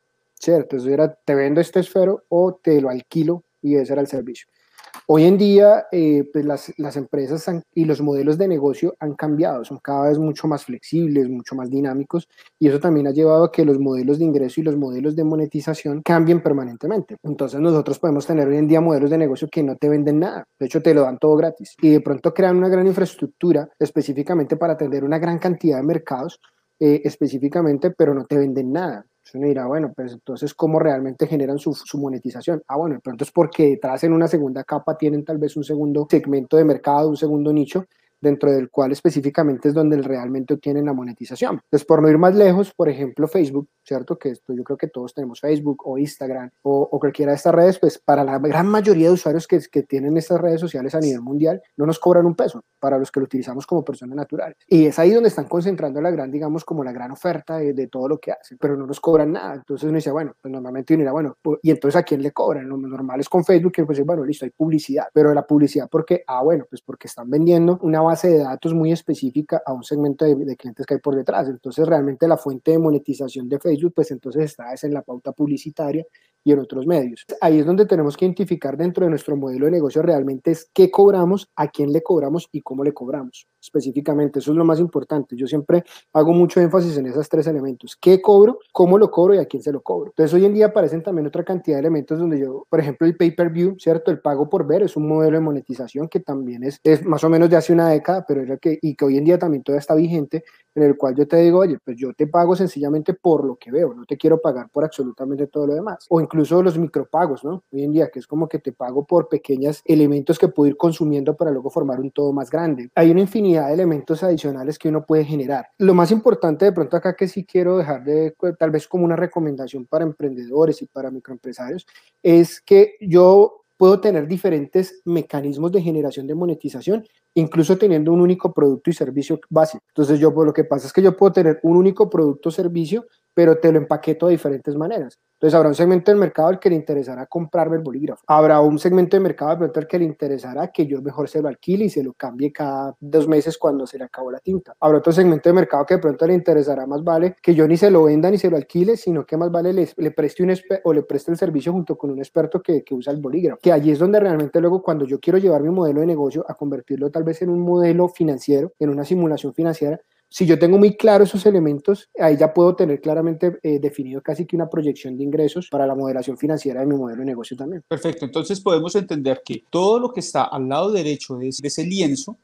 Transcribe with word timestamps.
¿cierto? 0.42 0.76
Entonces 0.76 0.92
era 0.92 1.14
te 1.14 1.34
vendo 1.34 1.60
este 1.60 1.80
esfero 1.80 2.24
o 2.28 2.58
te 2.62 2.80
lo 2.80 2.90
alquilo 2.90 3.44
y 3.60 3.76
ese 3.76 3.92
era 3.92 4.02
el 4.02 4.08
servicio. 4.08 4.48
Hoy 5.06 5.24
en 5.24 5.38
día, 5.38 5.86
eh, 5.90 6.28
pues 6.32 6.44
las, 6.44 6.72
las 6.76 6.96
empresas 6.96 7.44
y 7.74 7.84
los 7.86 8.02
modelos 8.02 8.36
de 8.36 8.46
negocio 8.46 8.94
han 9.00 9.14
cambiado, 9.14 9.64
son 9.64 9.78
cada 9.78 10.08
vez 10.08 10.18
mucho 10.18 10.46
más 10.46 10.64
flexibles, 10.64 11.28
mucho 11.28 11.54
más 11.54 11.70
dinámicos, 11.70 12.28
y 12.58 12.68
eso 12.68 12.78
también 12.78 13.06
ha 13.06 13.10
llevado 13.10 13.44
a 13.44 13.52
que 13.52 13.64
los 13.64 13.78
modelos 13.78 14.18
de 14.18 14.26
ingreso 14.26 14.60
y 14.60 14.64
los 14.64 14.76
modelos 14.76 15.16
de 15.16 15.24
monetización 15.24 16.02
cambien 16.02 16.42
permanentemente. 16.42 17.16
Entonces 17.22 17.58
nosotros 17.60 17.98
podemos 17.98 18.26
tener 18.26 18.46
hoy 18.48 18.58
en 18.58 18.68
día 18.68 18.80
modelos 18.80 19.10
de 19.10 19.18
negocio 19.18 19.48
que 19.50 19.62
no 19.62 19.76
te 19.76 19.88
venden 19.88 20.20
nada, 20.20 20.46
de 20.58 20.66
hecho 20.66 20.82
te 20.82 20.92
lo 20.92 21.02
dan 21.02 21.18
todo 21.18 21.36
gratis, 21.36 21.74
y 21.80 21.90
de 21.90 22.00
pronto 22.00 22.34
crean 22.34 22.56
una 22.56 22.68
gran 22.68 22.86
infraestructura 22.86 23.68
específicamente 23.78 24.56
para 24.56 24.74
atender 24.74 25.04
una 25.04 25.18
gran 25.18 25.38
cantidad 25.38 25.78
de 25.78 25.84
mercados 25.84 26.38
eh, 26.78 27.02
específicamente, 27.04 27.90
pero 27.90 28.14
no 28.14 28.24
te 28.24 28.36
venden 28.36 28.72
nada. 28.72 29.06
Uno 29.34 29.46
dirá, 29.46 29.66
bueno, 29.66 29.92
pues 29.94 30.12
entonces, 30.12 30.52
¿cómo 30.52 30.78
realmente 30.78 31.26
generan 31.26 31.58
su, 31.58 31.72
su, 31.74 31.98
monetización? 31.98 32.62
Ah, 32.66 32.76
bueno, 32.76 32.96
de 32.96 33.00
pronto 33.00 33.24
es 33.24 33.30
porque 33.30 33.68
detrás 33.68 34.04
en 34.04 34.12
una 34.12 34.28
segunda 34.28 34.64
capa 34.64 34.98
tienen 34.98 35.24
tal 35.24 35.38
vez 35.38 35.56
un 35.56 35.64
segundo 35.64 36.06
segmento 36.10 36.56
de 36.56 36.64
mercado, 36.64 37.08
un 37.08 37.16
segundo 37.16 37.52
nicho, 37.52 37.86
dentro 38.22 38.50
del 38.50 38.70
cual 38.70 38.92
específicamente 38.92 39.68
es 39.68 39.74
donde 39.74 40.00
realmente 40.00 40.54
obtienen 40.54 40.86
la 40.86 40.92
monetización. 40.92 41.60
Entonces, 41.64 41.84
por 41.84 42.00
no 42.00 42.08
ir 42.08 42.18
más 42.18 42.34
lejos, 42.34 42.72
por 42.72 42.88
ejemplo, 42.88 43.28
Facebook, 43.28 43.68
¿cierto? 43.84 44.18
Que 44.18 44.30
esto 44.30 44.54
yo 44.54 44.62
creo 44.64 44.78
que 44.78 44.88
todos 44.88 45.12
tenemos 45.12 45.40
Facebook 45.40 45.82
o 45.84 45.98
Instagram 45.98 46.50
o, 46.62 46.88
o 46.90 47.00
cualquiera 47.00 47.32
de 47.32 47.36
estas 47.36 47.54
redes, 47.54 47.78
pues 47.78 47.98
para 47.98 48.24
la 48.24 48.38
gran 48.38 48.66
mayoría 48.66 49.08
de 49.08 49.14
usuarios 49.14 49.46
que, 49.46 49.60
que, 49.70 49.82
tienen 49.82 50.16
estas 50.16 50.40
redes 50.40 50.60
sociales 50.60 50.94
a 50.94 51.00
nivel 51.00 51.20
mundial, 51.20 51.60
no 51.76 51.84
nos 51.84 51.98
cobran 51.98 52.24
un 52.24 52.36
peso 52.36 52.62
para 52.78 52.98
los 52.98 53.10
que 53.10 53.20
lo 53.20 53.24
utilizamos 53.24 53.66
como 53.66 53.84
personas 53.84 54.16
naturales. 54.16 54.56
Y 54.68 54.86
es 54.86 54.98
ahí 54.98 55.10
donde 55.10 55.28
están 55.28 55.46
concentrando 55.46 56.00
la 56.00 56.10
gran, 56.10 56.30
digamos, 56.30 56.64
como 56.64 56.84
la 56.84 56.92
gran 56.92 57.10
oferta 57.10 57.58
de, 57.58 57.72
de 57.72 57.88
todo 57.88 58.08
lo 58.08 58.18
que 58.18 58.32
hacen, 58.32 58.56
pero 58.60 58.76
no 58.76 58.86
nos 58.86 59.00
cobran 59.00 59.32
nada. 59.32 59.54
Entonces 59.54 59.88
uno 59.88 59.96
dice, 59.96 60.12
bueno, 60.12 60.34
pues 60.40 60.52
normalmente 60.52 60.94
uno 60.94 61.02
dirá, 61.02 61.12
bueno, 61.12 61.36
pues, 61.42 61.58
¿y 61.62 61.70
entonces 61.70 62.00
a 62.00 62.04
quién 62.04 62.22
le 62.22 62.30
cobran? 62.30 62.68
Lo 62.68 62.76
normal 62.76 63.20
es 63.20 63.28
con 63.28 63.44
Facebook, 63.44 63.72
que 63.72 63.84
pues 63.84 64.04
bueno, 64.04 64.24
listo, 64.24 64.44
hay 64.44 64.50
publicidad, 64.50 65.06
pero 65.12 65.34
la 65.34 65.46
publicidad, 65.46 65.88
porque, 65.90 66.22
ah, 66.26 66.42
bueno, 66.42 66.64
pues 66.68 66.82
porque 66.82 67.08
están 67.08 67.28
vendiendo 67.28 67.78
una 67.82 68.00
base 68.12 68.28
de 68.28 68.38
datos 68.38 68.74
muy 68.74 68.92
específica 68.92 69.62
a 69.64 69.72
un 69.72 69.82
segmento 69.82 70.24
de, 70.24 70.56
clientes 70.56 70.86
que 70.86 70.94
hay 70.94 71.00
por 71.00 71.16
detrás. 71.16 71.48
Entonces, 71.48 71.86
realmente 71.86 72.28
la 72.28 72.36
fuente 72.36 72.72
de 72.72 72.78
monetización 72.78 73.48
de 73.48 73.58
Facebook, 73.58 73.94
pues 73.94 74.10
entonces 74.10 74.44
está 74.44 74.72
es 74.72 74.84
en 74.84 74.94
la 74.94 75.02
pauta 75.02 75.32
publicitaria 75.32 76.06
y 76.44 76.52
en 76.52 76.58
otros 76.58 76.86
medios. 76.86 77.24
Ahí 77.40 77.60
es 77.60 77.66
donde 77.66 77.86
tenemos 77.86 78.16
que 78.16 78.24
identificar 78.24 78.76
dentro 78.76 79.04
de 79.04 79.10
nuestro 79.10 79.36
modelo 79.36 79.66
de 79.66 79.72
negocio 79.72 80.02
realmente 80.02 80.50
es 80.50 80.70
qué 80.72 80.90
cobramos, 80.90 81.50
a 81.56 81.68
quién 81.68 81.92
le 81.92 82.02
cobramos 82.02 82.48
y 82.52 82.60
cómo 82.60 82.84
le 82.84 82.92
cobramos 82.92 83.46
específicamente. 83.62 84.40
Eso 84.40 84.50
es 84.50 84.56
lo 84.56 84.64
más 84.64 84.80
importante. 84.80 85.36
Yo 85.36 85.46
siempre 85.46 85.84
hago 86.12 86.32
mucho 86.32 86.60
énfasis 86.60 86.96
en 86.96 87.06
esos 87.06 87.28
tres 87.28 87.46
elementos. 87.46 87.96
¿Qué 87.96 88.20
cobro? 88.20 88.58
¿Cómo 88.72 88.98
lo 88.98 89.10
cobro? 89.10 89.34
¿Y 89.34 89.38
a 89.38 89.46
quién 89.46 89.62
se 89.62 89.72
lo 89.72 89.80
cobro? 89.80 90.10
Entonces 90.10 90.34
hoy 90.34 90.44
en 90.44 90.54
día 90.54 90.66
aparecen 90.66 91.02
también 91.02 91.26
otra 91.26 91.44
cantidad 91.44 91.76
de 91.76 91.80
elementos 91.80 92.18
donde 92.18 92.40
yo, 92.40 92.66
por 92.68 92.80
ejemplo, 92.80 93.06
el 93.06 93.16
pay-per-view, 93.16 93.76
¿cierto? 93.78 94.10
El 94.10 94.20
pago 94.20 94.48
por 94.48 94.66
ver 94.66 94.82
es 94.82 94.96
un 94.96 95.06
modelo 95.06 95.36
de 95.36 95.44
monetización 95.44 96.08
que 96.08 96.20
también 96.20 96.64
es, 96.64 96.80
es 96.82 97.04
más 97.04 97.22
o 97.22 97.28
menos 97.28 97.48
de 97.48 97.56
hace 97.56 97.72
una 97.72 97.88
década, 97.88 98.24
pero 98.26 98.42
era 98.42 98.56
que, 98.56 98.78
y 98.82 98.96
que 98.96 99.04
hoy 99.04 99.16
en 99.16 99.24
día 99.24 99.38
también 99.38 99.62
todavía 99.62 99.80
está 99.80 99.94
vigente, 99.94 100.44
en 100.74 100.82
el 100.82 100.96
cual 100.96 101.14
yo 101.14 101.28
te 101.28 101.36
digo, 101.36 101.60
oye, 101.60 101.78
pues 101.84 101.96
yo 101.96 102.12
te 102.14 102.26
pago 102.26 102.56
sencillamente 102.56 103.14
por 103.14 103.44
lo 103.44 103.56
que 103.56 103.70
veo, 103.70 103.94
no 103.94 104.04
te 104.04 104.16
quiero 104.16 104.40
pagar 104.40 104.70
por 104.70 104.84
absolutamente 104.84 105.46
todo 105.46 105.66
lo 105.66 105.74
demás. 105.74 106.06
O 106.08 106.20
incluso 106.32 106.62
los 106.62 106.78
micropagos, 106.78 107.44
¿no? 107.44 107.62
Hoy 107.70 107.84
en 107.84 107.92
día, 107.92 108.08
que 108.10 108.18
es 108.18 108.26
como 108.26 108.48
que 108.48 108.58
te 108.58 108.72
pago 108.72 109.04
por 109.04 109.28
pequeños 109.28 109.82
elementos 109.84 110.38
que 110.38 110.48
puedo 110.48 110.66
ir 110.66 110.78
consumiendo 110.78 111.36
para 111.36 111.50
luego 111.50 111.68
formar 111.68 112.00
un 112.00 112.10
todo 112.10 112.32
más 112.32 112.50
grande. 112.50 112.88
Hay 112.94 113.10
una 113.10 113.20
infinidad 113.20 113.68
de 113.68 113.74
elementos 113.74 114.22
adicionales 114.22 114.78
que 114.78 114.88
uno 114.88 115.04
puede 115.04 115.26
generar. 115.26 115.66
Lo 115.76 115.92
más 115.92 116.10
importante 116.10 116.64
de 116.64 116.72
pronto 116.72 116.96
acá 116.96 117.14
que 117.14 117.28
sí 117.28 117.44
quiero 117.44 117.76
dejar 117.76 118.02
de, 118.04 118.34
tal 118.58 118.70
vez 118.70 118.88
como 118.88 119.04
una 119.04 119.14
recomendación 119.14 119.84
para 119.84 120.04
emprendedores 120.04 120.80
y 120.80 120.86
para 120.86 121.10
microempresarios, 121.10 121.86
es 122.22 122.62
que 122.62 122.94
yo 123.00 123.62
puedo 123.76 124.00
tener 124.00 124.26
diferentes 124.26 125.02
mecanismos 125.04 125.72
de 125.72 125.82
generación 125.82 126.26
de 126.26 126.34
monetización, 126.34 127.04
incluso 127.34 127.76
teniendo 127.76 128.12
un 128.12 128.20
único 128.20 128.54
producto 128.54 128.90
y 128.90 128.92
servicio 128.92 129.40
básico. 129.50 129.84
Entonces, 129.88 130.18
yo 130.18 130.32
pues, 130.32 130.46
lo 130.46 130.52
que 130.52 130.64
pasa 130.64 130.86
es 130.86 130.92
que 130.92 131.02
yo 131.02 131.16
puedo 131.16 131.32
tener 131.32 131.60
un 131.62 131.76
único 131.76 132.08
producto 132.08 132.48
o 132.48 132.52
servicio 132.52 133.06
pero 133.34 133.58
te 133.58 133.72
lo 133.72 133.78
empaqueto 133.78 134.26
de 134.26 134.32
diferentes 134.32 134.74
maneras. 134.76 135.18
Entonces 135.42 135.56
habrá 135.56 135.70
un 135.70 135.74
segmento 135.74 136.12
del 136.12 136.20
mercado 136.20 136.50
al 136.50 136.60
que 136.60 136.70
le 136.70 136.76
interesará 136.76 137.26
comprarme 137.26 137.76
el 137.76 137.82
bolígrafo. 137.82 138.22
Habrá 138.28 138.60
un 138.60 138.78
segmento 138.78 139.16
de 139.16 139.20
mercado 139.20 139.64
al 139.74 139.88
que 139.88 139.98
le 139.98 140.04
interesará 140.04 140.70
que 140.70 140.86
yo 140.86 141.02
mejor 141.02 141.28
se 141.28 141.42
lo 141.42 141.48
alquile 141.48 141.86
y 141.86 141.90
se 141.90 142.04
lo 142.04 142.12
cambie 142.12 142.52
cada 142.52 142.94
dos 143.00 143.26
meses 143.26 143.58
cuando 143.58 143.84
se 143.84 143.98
le 143.98 144.04
acabó 144.04 144.30
la 144.30 144.38
tinta. 144.38 144.76
Habrá 144.78 144.98
otro 144.98 145.12
segmento 145.12 145.48
de 145.48 145.54
mercado 145.54 145.84
que 145.84 145.94
de 145.94 146.00
pronto 146.00 146.28
le 146.28 146.34
interesará 146.34 146.86
más 146.86 147.02
vale 147.02 147.34
que 147.42 147.56
yo 147.56 147.66
ni 147.66 147.76
se 147.76 147.90
lo 147.90 148.04
venda 148.04 148.30
ni 148.30 148.38
se 148.38 148.50
lo 148.50 148.56
alquile, 148.56 148.96
sino 148.96 149.26
que 149.26 149.36
más 149.36 149.50
vale 149.50 149.72
le, 149.72 149.88
le 149.96 150.10
preste 150.12 150.44
un 150.44 150.54
o 150.84 150.92
le 150.92 151.02
preste 151.02 151.32
el 151.32 151.36
servicio 151.36 151.72
junto 151.72 151.98
con 151.98 152.12
un 152.12 152.20
experto 152.20 152.62
que, 152.62 152.84
que 152.84 152.94
usa 152.94 153.12
el 153.12 153.20
bolígrafo. 153.20 153.58
Que 153.60 153.72
allí 153.72 153.90
es 153.90 153.98
donde 153.98 154.20
realmente 154.20 154.60
luego 154.60 154.80
cuando 154.80 155.06
yo 155.06 155.18
quiero 155.18 155.40
llevar 155.40 155.60
mi 155.62 155.70
modelo 155.70 156.02
de 156.02 156.06
negocio 156.06 156.44
a 156.46 156.54
convertirlo 156.54 157.10
tal 157.10 157.24
vez 157.24 157.42
en 157.42 157.50
un 157.50 157.58
modelo 157.58 158.06
financiero, 158.06 158.74
en 158.78 158.90
una 158.90 159.04
simulación 159.04 159.52
financiera, 159.54 160.00
si 160.32 160.46
yo 160.46 160.58
tengo 160.58 160.78
muy 160.78 160.96
claro 160.96 161.24
esos 161.24 161.44
elementos, 161.44 162.08
ahí 162.18 162.38
ya 162.38 162.54
puedo 162.54 162.74
tener 162.74 163.02
claramente 163.02 163.58
eh, 163.62 163.78
definido 163.78 164.22
casi 164.22 164.46
que 164.46 164.56
una 164.56 164.70
proyección 164.70 165.18
de 165.18 165.24
ingresos 165.24 165.68
para 165.68 165.86
la 165.86 165.94
moderación 165.94 166.38
financiera 166.38 166.80
de 166.80 166.86
mi 166.86 166.96
modelo 166.96 167.20
de 167.20 167.26
negocio 167.26 167.54
también. 167.54 167.84
Perfecto, 167.86 168.24
entonces 168.24 168.58
podemos 168.58 168.96
entender 168.96 169.42
que 169.44 169.62
todo 169.68 169.98
lo 169.98 170.10
que 170.10 170.20
está 170.20 170.44
al 170.44 170.70
lado 170.70 170.90
derecho 170.90 171.36
de 171.36 171.48
ese 171.48 171.84
lienzo 171.84 172.38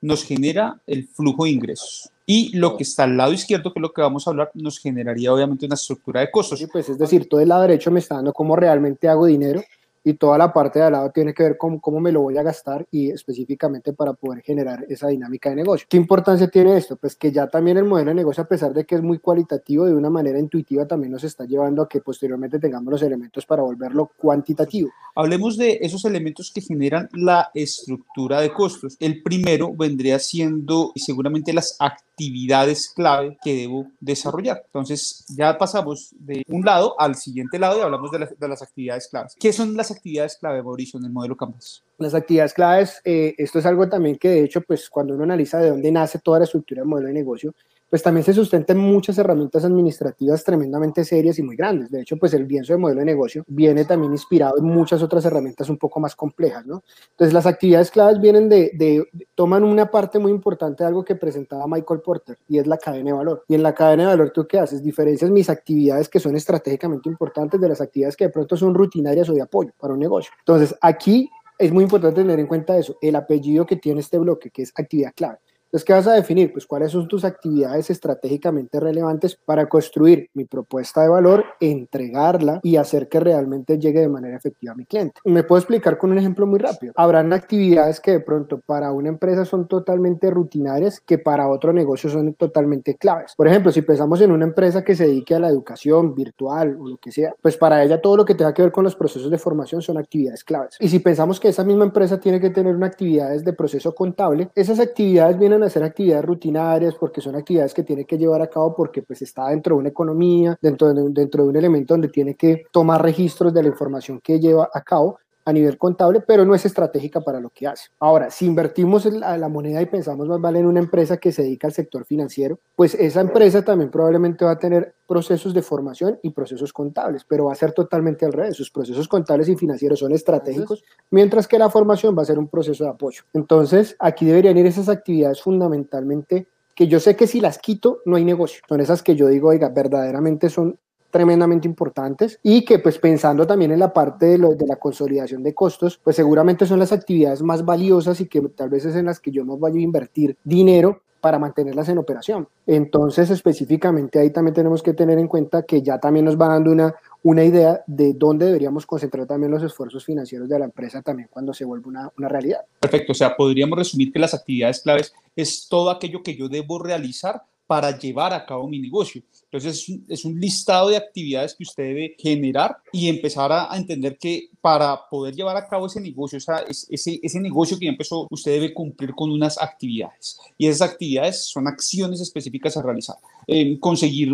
nos 0.00 0.24
genera 0.24 0.80
el 0.84 1.06
flujo 1.06 1.44
de 1.44 1.50
ingresos. 1.50 2.10
Y 2.26 2.56
lo 2.56 2.76
que 2.76 2.82
está 2.82 3.04
al 3.04 3.16
lado 3.16 3.32
izquierdo, 3.32 3.72
que 3.72 3.78
es 3.78 3.82
lo 3.82 3.92
que 3.92 4.02
vamos 4.02 4.26
a 4.26 4.30
hablar, 4.30 4.50
nos 4.54 4.80
generaría 4.80 5.32
obviamente 5.32 5.64
una 5.64 5.76
estructura 5.76 6.20
de 6.20 6.32
costos. 6.32 6.58
Sí, 6.58 6.66
pues 6.66 6.88
es 6.88 6.98
decir, 6.98 7.28
todo 7.28 7.40
el 7.40 7.48
lado 7.48 7.62
derecho 7.62 7.92
me 7.92 8.00
está 8.00 8.16
dando 8.16 8.32
cómo 8.32 8.56
realmente 8.56 9.08
hago 9.08 9.26
dinero 9.26 9.62
y 10.04 10.14
toda 10.14 10.38
la 10.38 10.52
parte 10.52 10.78
de 10.78 10.86
al 10.86 10.92
lado 10.92 11.10
tiene 11.10 11.34
que 11.34 11.42
ver 11.42 11.58
con 11.58 11.78
cómo 11.78 12.00
me 12.00 12.12
lo 12.12 12.22
voy 12.22 12.36
a 12.38 12.42
gastar 12.42 12.86
y 12.90 13.10
específicamente 13.10 13.92
para 13.92 14.12
poder 14.14 14.42
generar 14.42 14.84
esa 14.88 15.08
dinámica 15.08 15.50
de 15.50 15.56
negocio. 15.56 15.86
¿Qué 15.88 15.96
importancia 15.96 16.48
tiene 16.48 16.76
esto? 16.76 16.96
Pues 16.96 17.16
que 17.16 17.32
ya 17.32 17.48
también 17.48 17.76
el 17.76 17.84
modelo 17.84 18.10
de 18.10 18.14
negocio, 18.14 18.42
a 18.42 18.48
pesar 18.48 18.72
de 18.72 18.84
que 18.84 18.94
es 18.94 19.02
muy 19.02 19.18
cualitativo, 19.18 19.86
de 19.86 19.94
una 19.94 20.10
manera 20.10 20.38
intuitiva 20.38 20.86
también 20.86 21.12
nos 21.12 21.24
está 21.24 21.44
llevando 21.44 21.82
a 21.82 21.88
que 21.88 22.00
posteriormente 22.00 22.58
tengamos 22.58 22.90
los 22.90 23.02
elementos 23.02 23.46
para 23.46 23.62
volverlo 23.62 24.10
cuantitativo. 24.16 24.90
Hablemos 25.14 25.56
de 25.56 25.78
esos 25.82 26.04
elementos 26.04 26.52
que 26.52 26.60
generan 26.60 27.08
la 27.12 27.50
estructura 27.52 28.40
de 28.40 28.52
costos. 28.52 28.96
El 29.00 29.22
primero 29.22 29.74
vendría 29.74 30.18
siendo 30.18 30.92
seguramente 30.94 31.52
las 31.52 31.76
actividades 31.80 32.92
clave 32.94 33.38
que 33.42 33.54
debo 33.54 33.86
desarrollar. 34.00 34.62
Entonces 34.66 35.24
ya 35.28 35.58
pasamos 35.58 36.14
de 36.18 36.44
un 36.48 36.64
lado 36.64 36.94
al 37.00 37.16
siguiente 37.16 37.58
lado 37.58 37.78
y 37.78 37.82
hablamos 37.82 38.10
de, 38.10 38.20
las, 38.20 38.38
de 38.38 38.48
las 38.48 38.62
actividades 38.62 39.08
claves. 39.08 39.34
¿Qué 39.38 39.52
son 39.52 39.76
las 39.76 39.87
actividades 39.90 40.36
clave, 40.36 40.62
Mauricio, 40.62 40.98
en 40.98 41.06
el 41.06 41.12
modelo 41.12 41.36
Canvas? 41.36 41.84
Las 41.98 42.14
actividades 42.14 42.54
claves, 42.54 43.00
eh, 43.04 43.34
esto 43.38 43.58
es 43.58 43.66
algo 43.66 43.88
también 43.88 44.16
que 44.16 44.28
de 44.28 44.44
hecho, 44.44 44.60
pues 44.60 44.88
cuando 44.88 45.14
uno 45.14 45.24
analiza 45.24 45.58
de 45.58 45.70
dónde 45.70 45.90
nace 45.90 46.20
toda 46.20 46.38
la 46.38 46.44
estructura 46.44 46.80
del 46.80 46.88
modelo 46.88 47.08
de 47.08 47.14
negocio, 47.14 47.54
pues 47.90 48.02
también 48.02 48.24
se 48.24 48.34
sustenta 48.34 48.72
en 48.72 48.78
muchas 48.78 49.16
herramientas 49.18 49.64
administrativas 49.64 50.44
tremendamente 50.44 51.04
serias 51.04 51.38
y 51.38 51.42
muy 51.42 51.56
grandes. 51.56 51.90
De 51.90 52.02
hecho, 52.02 52.16
pues 52.16 52.34
el 52.34 52.46
lienzo 52.46 52.74
de 52.74 52.78
modelo 52.78 53.00
de 53.00 53.06
negocio 53.06 53.44
viene 53.46 53.84
también 53.84 54.12
inspirado 54.12 54.58
en 54.58 54.64
muchas 54.64 55.02
otras 55.02 55.24
herramientas 55.24 55.68
un 55.70 55.78
poco 55.78 55.98
más 55.98 56.14
complejas, 56.14 56.66
¿no? 56.66 56.82
Entonces, 57.10 57.32
las 57.32 57.46
actividades 57.46 57.90
claves 57.90 58.20
vienen 58.20 58.48
de, 58.48 58.70
de, 58.74 59.08
toman 59.34 59.64
una 59.64 59.90
parte 59.90 60.18
muy 60.18 60.30
importante 60.30 60.84
de 60.84 60.88
algo 60.88 61.04
que 61.04 61.14
presentaba 61.14 61.66
Michael 61.66 62.00
Porter 62.00 62.38
y 62.48 62.58
es 62.58 62.66
la 62.66 62.76
cadena 62.76 63.10
de 63.10 63.16
valor. 63.16 63.44
Y 63.48 63.54
en 63.54 63.62
la 63.62 63.74
cadena 63.74 64.02
de 64.02 64.08
valor, 64.08 64.30
¿tú 64.30 64.46
qué 64.46 64.58
haces? 64.58 64.82
Diferencias 64.82 65.30
mis 65.30 65.48
actividades 65.48 66.08
que 66.08 66.20
son 66.20 66.36
estratégicamente 66.36 67.08
importantes 67.08 67.60
de 67.60 67.68
las 67.68 67.80
actividades 67.80 68.16
que 68.16 68.24
de 68.24 68.30
pronto 68.30 68.56
son 68.56 68.74
rutinarias 68.74 69.28
o 69.30 69.32
de 69.32 69.42
apoyo 69.42 69.70
para 69.78 69.94
un 69.94 70.00
negocio. 70.00 70.30
Entonces, 70.40 70.74
aquí 70.82 71.30
es 71.58 71.72
muy 71.72 71.84
importante 71.84 72.20
tener 72.22 72.38
en 72.38 72.46
cuenta 72.46 72.78
eso, 72.78 72.96
el 73.02 73.16
apellido 73.16 73.66
que 73.66 73.76
tiene 73.76 74.00
este 74.00 74.18
bloque, 74.18 74.50
que 74.50 74.62
es 74.62 74.72
actividad 74.76 75.12
clave. 75.14 75.38
Entonces, 75.68 75.84
¿qué 75.84 75.92
vas 75.92 76.06
a 76.06 76.14
definir? 76.14 76.52
Pues 76.52 76.66
cuáles 76.66 76.92
son 76.92 77.06
tus 77.08 77.24
actividades 77.24 77.90
estratégicamente 77.90 78.80
relevantes 78.80 79.36
para 79.36 79.68
construir 79.68 80.30
mi 80.34 80.44
propuesta 80.44 81.02
de 81.02 81.08
valor, 81.08 81.44
entregarla 81.60 82.60
y 82.62 82.76
hacer 82.76 83.08
que 83.08 83.20
realmente 83.20 83.78
llegue 83.78 84.00
de 84.00 84.08
manera 84.08 84.36
efectiva 84.36 84.72
a 84.72 84.76
mi 84.76 84.84
cliente. 84.84 85.20
Me 85.24 85.44
puedo 85.44 85.58
explicar 85.58 85.98
con 85.98 86.10
un 86.10 86.18
ejemplo 86.18 86.46
muy 86.46 86.58
rápido. 86.58 86.92
Habrán 86.96 87.32
actividades 87.32 88.00
que 88.00 88.12
de 88.12 88.20
pronto 88.20 88.60
para 88.64 88.92
una 88.92 89.08
empresa 89.08 89.44
son 89.44 89.68
totalmente 89.68 90.30
rutinarias 90.30 91.00
que 91.00 91.18
para 91.18 91.48
otro 91.48 91.72
negocio 91.72 92.10
son 92.10 92.34
totalmente 92.34 92.96
claves. 92.96 93.34
Por 93.36 93.46
ejemplo, 93.46 93.70
si 93.70 93.82
pensamos 93.82 94.20
en 94.20 94.32
una 94.32 94.44
empresa 94.44 94.82
que 94.82 94.96
se 94.96 95.06
dedique 95.06 95.34
a 95.34 95.40
la 95.40 95.48
educación 95.48 96.14
virtual 96.14 96.76
o 96.80 96.88
lo 96.88 96.96
que 96.96 97.12
sea, 97.12 97.34
pues 97.40 97.56
para 97.56 97.82
ella 97.84 98.00
todo 98.00 98.16
lo 98.16 98.24
que 98.24 98.34
tenga 98.34 98.54
que 98.54 98.62
ver 98.62 98.72
con 98.72 98.84
los 98.84 98.96
procesos 98.96 99.30
de 99.30 99.38
formación 99.38 99.82
son 99.82 99.98
actividades 99.98 100.44
claves. 100.44 100.76
Y 100.80 100.88
si 100.88 100.98
pensamos 100.98 101.38
que 101.38 101.48
esa 101.48 101.64
misma 101.64 101.84
empresa 101.84 102.18
tiene 102.18 102.40
que 102.40 102.50
tener 102.50 102.74
una 102.74 102.88
actividades 102.88 103.44
de 103.44 103.52
proceso 103.52 103.94
contable, 103.94 104.50
esas 104.54 104.80
actividades 104.80 105.38
vienen 105.38 105.57
hacer 105.66 105.82
actividades 105.82 106.24
rutinarias 106.24 106.94
porque 106.94 107.20
son 107.20 107.36
actividades 107.36 107.74
que 107.74 107.82
tiene 107.82 108.04
que 108.04 108.18
llevar 108.18 108.42
a 108.42 108.48
cabo 108.48 108.74
porque 108.74 109.02
pues 109.02 109.22
está 109.22 109.48
dentro 109.48 109.74
de 109.74 109.80
una 109.80 109.88
economía, 109.88 110.58
dentro 110.60 110.92
de, 110.92 111.10
dentro 111.10 111.44
de 111.44 111.50
un 111.50 111.56
elemento 111.56 111.94
donde 111.94 112.08
tiene 112.08 112.34
que 112.34 112.64
tomar 112.72 113.02
registros 113.02 113.52
de 113.52 113.62
la 113.62 113.68
información 113.68 114.20
que 114.22 114.38
lleva 114.40 114.70
a 114.72 114.82
cabo 114.82 115.18
a 115.48 115.52
nivel 115.52 115.78
contable, 115.78 116.20
pero 116.20 116.44
no 116.44 116.54
es 116.54 116.66
estratégica 116.66 117.22
para 117.22 117.40
lo 117.40 117.48
que 117.48 117.66
hace. 117.66 117.88
Ahora, 118.00 118.30
si 118.30 118.44
invertimos 118.44 119.06
en 119.06 119.20
la, 119.20 119.38
la, 119.38 119.48
moneda 119.48 119.80
y 119.80 119.86
pensamos 119.86 120.28
más 120.28 120.38
vale 120.42 120.58
en 120.58 120.66
una 120.66 120.78
empresa 120.78 121.16
que 121.16 121.32
se 121.32 121.42
dedica 121.42 121.66
al 121.66 121.72
sector 121.72 122.04
financiero, 122.04 122.60
pues 122.76 122.94
esa 122.94 123.22
empresa 123.22 123.64
también 123.64 123.90
probablemente 123.90 124.44
va 124.44 124.50
a 124.50 124.58
tener 124.58 124.94
procesos 125.06 125.54
de 125.54 125.62
formación 125.62 126.18
y 126.22 126.30
procesos 126.30 126.70
contables, 126.74 127.24
pero 127.26 127.46
va 127.46 127.52
a 127.52 127.54
ser 127.54 127.72
totalmente 127.72 128.26
al 128.26 128.34
revés. 128.34 128.56
Sus 128.56 128.70
procesos 128.70 129.08
contables 129.08 129.48
y 129.48 129.56
financieros 129.56 130.00
son 130.00 130.12
estratégicos, 130.12 130.84
mientras 131.10 131.48
que 131.48 131.58
la 131.58 131.70
formación 131.70 132.16
va 132.16 132.20
a 132.20 132.26
ser 132.26 132.38
un 132.38 132.48
proceso 132.48 132.84
de 132.84 132.90
apoyo. 132.90 133.22
Entonces, 133.32 133.96
aquí 134.00 134.26
deberían 134.26 134.58
ir 134.58 134.66
esas 134.66 134.90
actividades 134.90 135.40
fundamentalmente 135.40 136.46
que 136.74 136.88
yo 136.88 137.00
sé 137.00 137.16
que 137.16 137.26
si 137.26 137.40
las 137.40 137.58
quito 137.58 138.02
no 138.04 138.16
hay 138.16 138.24
negocio. 138.24 138.60
Son 138.68 138.82
esas 138.82 139.02
que 139.02 139.16
yo 139.16 139.28
digo, 139.28 139.48
oiga, 139.48 139.70
verdaderamente 139.70 140.50
son 140.50 140.78
tremendamente 141.10 141.66
importantes 141.66 142.38
y 142.42 142.64
que 142.64 142.78
pues 142.78 142.98
pensando 142.98 143.46
también 143.46 143.72
en 143.72 143.78
la 143.78 143.92
parte 143.92 144.26
de, 144.26 144.38
la 144.38 144.76
consolidación 144.76 145.42
de 145.42 145.54
costos, 145.54 145.98
pues 146.02 146.16
seguramente 146.16 146.66
son 146.66 146.78
las 146.78 146.92
actividades 146.92 147.42
más 147.42 147.64
valiosas 147.64 148.20
y 148.20 148.26
que 148.26 148.40
tal 148.40 148.68
vez 148.68 148.84
es 148.84 148.96
en 148.96 149.06
las 149.06 149.20
que 149.20 149.30
yo 149.30 149.44
no 149.44 149.56
vaya 149.56 149.78
a 149.78 149.82
invertir 149.82 150.36
dinero 150.44 151.02
para 151.20 151.38
mantenerlas 151.38 151.88
en 151.88 151.98
operación. 151.98 152.46
Entonces, 152.66 153.30
específicamente 153.30 154.20
ahí 154.20 154.30
también 154.30 154.54
tenemos 154.54 154.82
que 154.82 154.94
tener 154.94 155.18
en 155.18 155.26
cuenta 155.26 155.64
que 155.64 155.82
ya 155.82 155.98
también 155.98 156.24
nos 156.24 156.40
va 156.40 156.48
dando 156.48 156.70
una, 156.70 156.94
una 157.24 157.44
idea 157.44 157.82
de 157.86 158.12
dónde 158.14 158.46
deberíamos 158.46 158.86
concentrar 158.86 159.26
también 159.26 159.50
los 159.50 159.62
esfuerzos 159.62 160.04
financieros 160.04 160.48
de 160.48 160.58
la 160.58 160.66
empresa 160.66 161.02
también 161.02 161.28
cuando 161.30 161.52
se 161.52 161.64
vuelve 161.64 161.88
una, 161.88 162.12
una 162.16 162.28
realidad. 162.28 162.60
Perfecto, 162.78 163.12
o 163.12 163.14
sea, 163.14 163.36
podríamos 163.36 163.78
resumir 163.78 164.12
que 164.12 164.18
las 164.20 164.34
actividades 164.34 164.80
claves 164.80 165.12
es 165.34 165.66
todo 165.68 165.90
aquello 165.90 166.22
que 166.22 166.36
yo 166.36 166.48
debo 166.48 166.78
realizar 166.78 167.42
para 167.66 167.98
llevar 167.98 168.32
a 168.32 168.46
cabo 168.46 168.68
mi 168.68 168.78
negocio. 168.78 169.22
Entonces 169.50 169.88
es 170.08 170.24
un, 170.24 170.38
listado 170.38 170.90
de 170.90 170.96
actividades 170.96 171.54
que 171.54 171.64
usted 171.64 171.84
debe 171.84 172.16
generar 172.18 172.76
y 172.92 173.08
empezar 173.08 173.50
a, 173.50 173.74
entender 173.76 174.18
que 174.18 174.50
para 174.60 175.08
poder 175.08 175.34
llevar 175.34 175.56
a 175.56 175.66
cabo 175.66 175.86
ese 175.86 176.00
negocio, 176.00 176.36
esa, 176.36 176.58
ese, 176.68 177.18
ese 177.22 177.40
negocio 177.40 177.78
que 177.78 177.86
ya 177.86 177.90
empezó, 177.90 178.26
usted 178.30 178.52
debe 178.52 178.74
cumplir 178.74 179.14
con 179.14 179.30
unas 179.30 179.60
actividades. 179.60 180.38
Y 180.58 180.66
esas 180.66 180.90
actividades 180.90 181.44
son 181.44 181.66
acciones 181.66 182.20
específicas 182.20 182.76
a 182.76 182.82
realizar. 182.82 183.16
Eh, 183.46 183.78
conseguir 183.80 184.28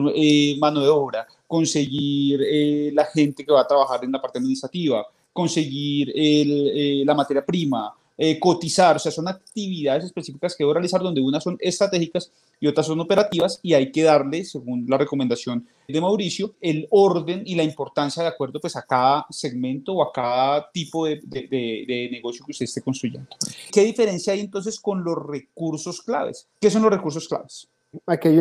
mano 0.59 0.81
de 0.81 0.89
obra, 0.89 1.27
conseguir 1.47 2.41
eh, 2.43 2.91
la 2.93 3.05
gente 3.05 3.45
que 3.45 3.53
va 3.53 3.61
a 3.61 3.67
trabajar 3.69 4.05
en 4.05 4.11
la 4.11 4.21
parte 4.21 4.39
administrativa, 4.39 5.07
conseguir 5.33 6.13
eh, 6.15 7.03
la 7.05 7.15
materia 7.15 7.45
prima, 7.45 7.95
eh, 8.17 8.39
cotizar, 8.39 8.97
o 8.97 8.99
sea, 8.99 9.11
son 9.11 9.27
actividades 9.27 10.05
específicas 10.05 10.55
que 10.55 10.63
debo 10.63 10.73
realizar 10.73 11.01
donde 11.01 11.21
unas 11.21 11.43
son 11.43 11.57
estratégicas 11.61 12.31
y 12.61 12.69
otras 12.69 12.87
son 12.87 13.01
operativas 13.01 13.59
y 13.63 13.75
hay 13.75 13.91
que 13.91 14.05
darle, 14.05 14.45
según 14.45 14.87
la 14.89 14.99
recomendación 14.99 15.67
de 15.89 16.01
Mauricio, 16.01 16.55
el 16.61 16.87
orden 16.91 17.43
y 17.45 17.57
la 17.57 17.65
importancia 17.65 18.23
de 18.23 18.29
acuerdo 18.29 18.61
pues, 18.61 18.77
a 18.77 18.83
cada 18.83 19.27
segmento 19.31 19.95
o 19.95 20.03
a 20.03 20.13
cada 20.13 20.71
tipo 20.71 21.07
de, 21.07 22.09
negocio 22.11 22.45
que 22.45 22.53
usted 22.53 22.65
esté 22.65 22.83
construyendo. 22.83 23.29
¿Qué 23.73 23.83
diferencia 23.83 24.33
hay 24.33 24.41
entonces 24.41 24.79
con 24.79 25.03
los 25.03 25.17
recursos 25.27 26.01
claves? 26.01 26.49
¿Qué 26.61 26.71
son 26.71 26.83
los 26.83 26.93
recursos 26.93 27.27
claves? 27.29 27.69
Aquí 28.07 28.29
hay, 28.29 28.39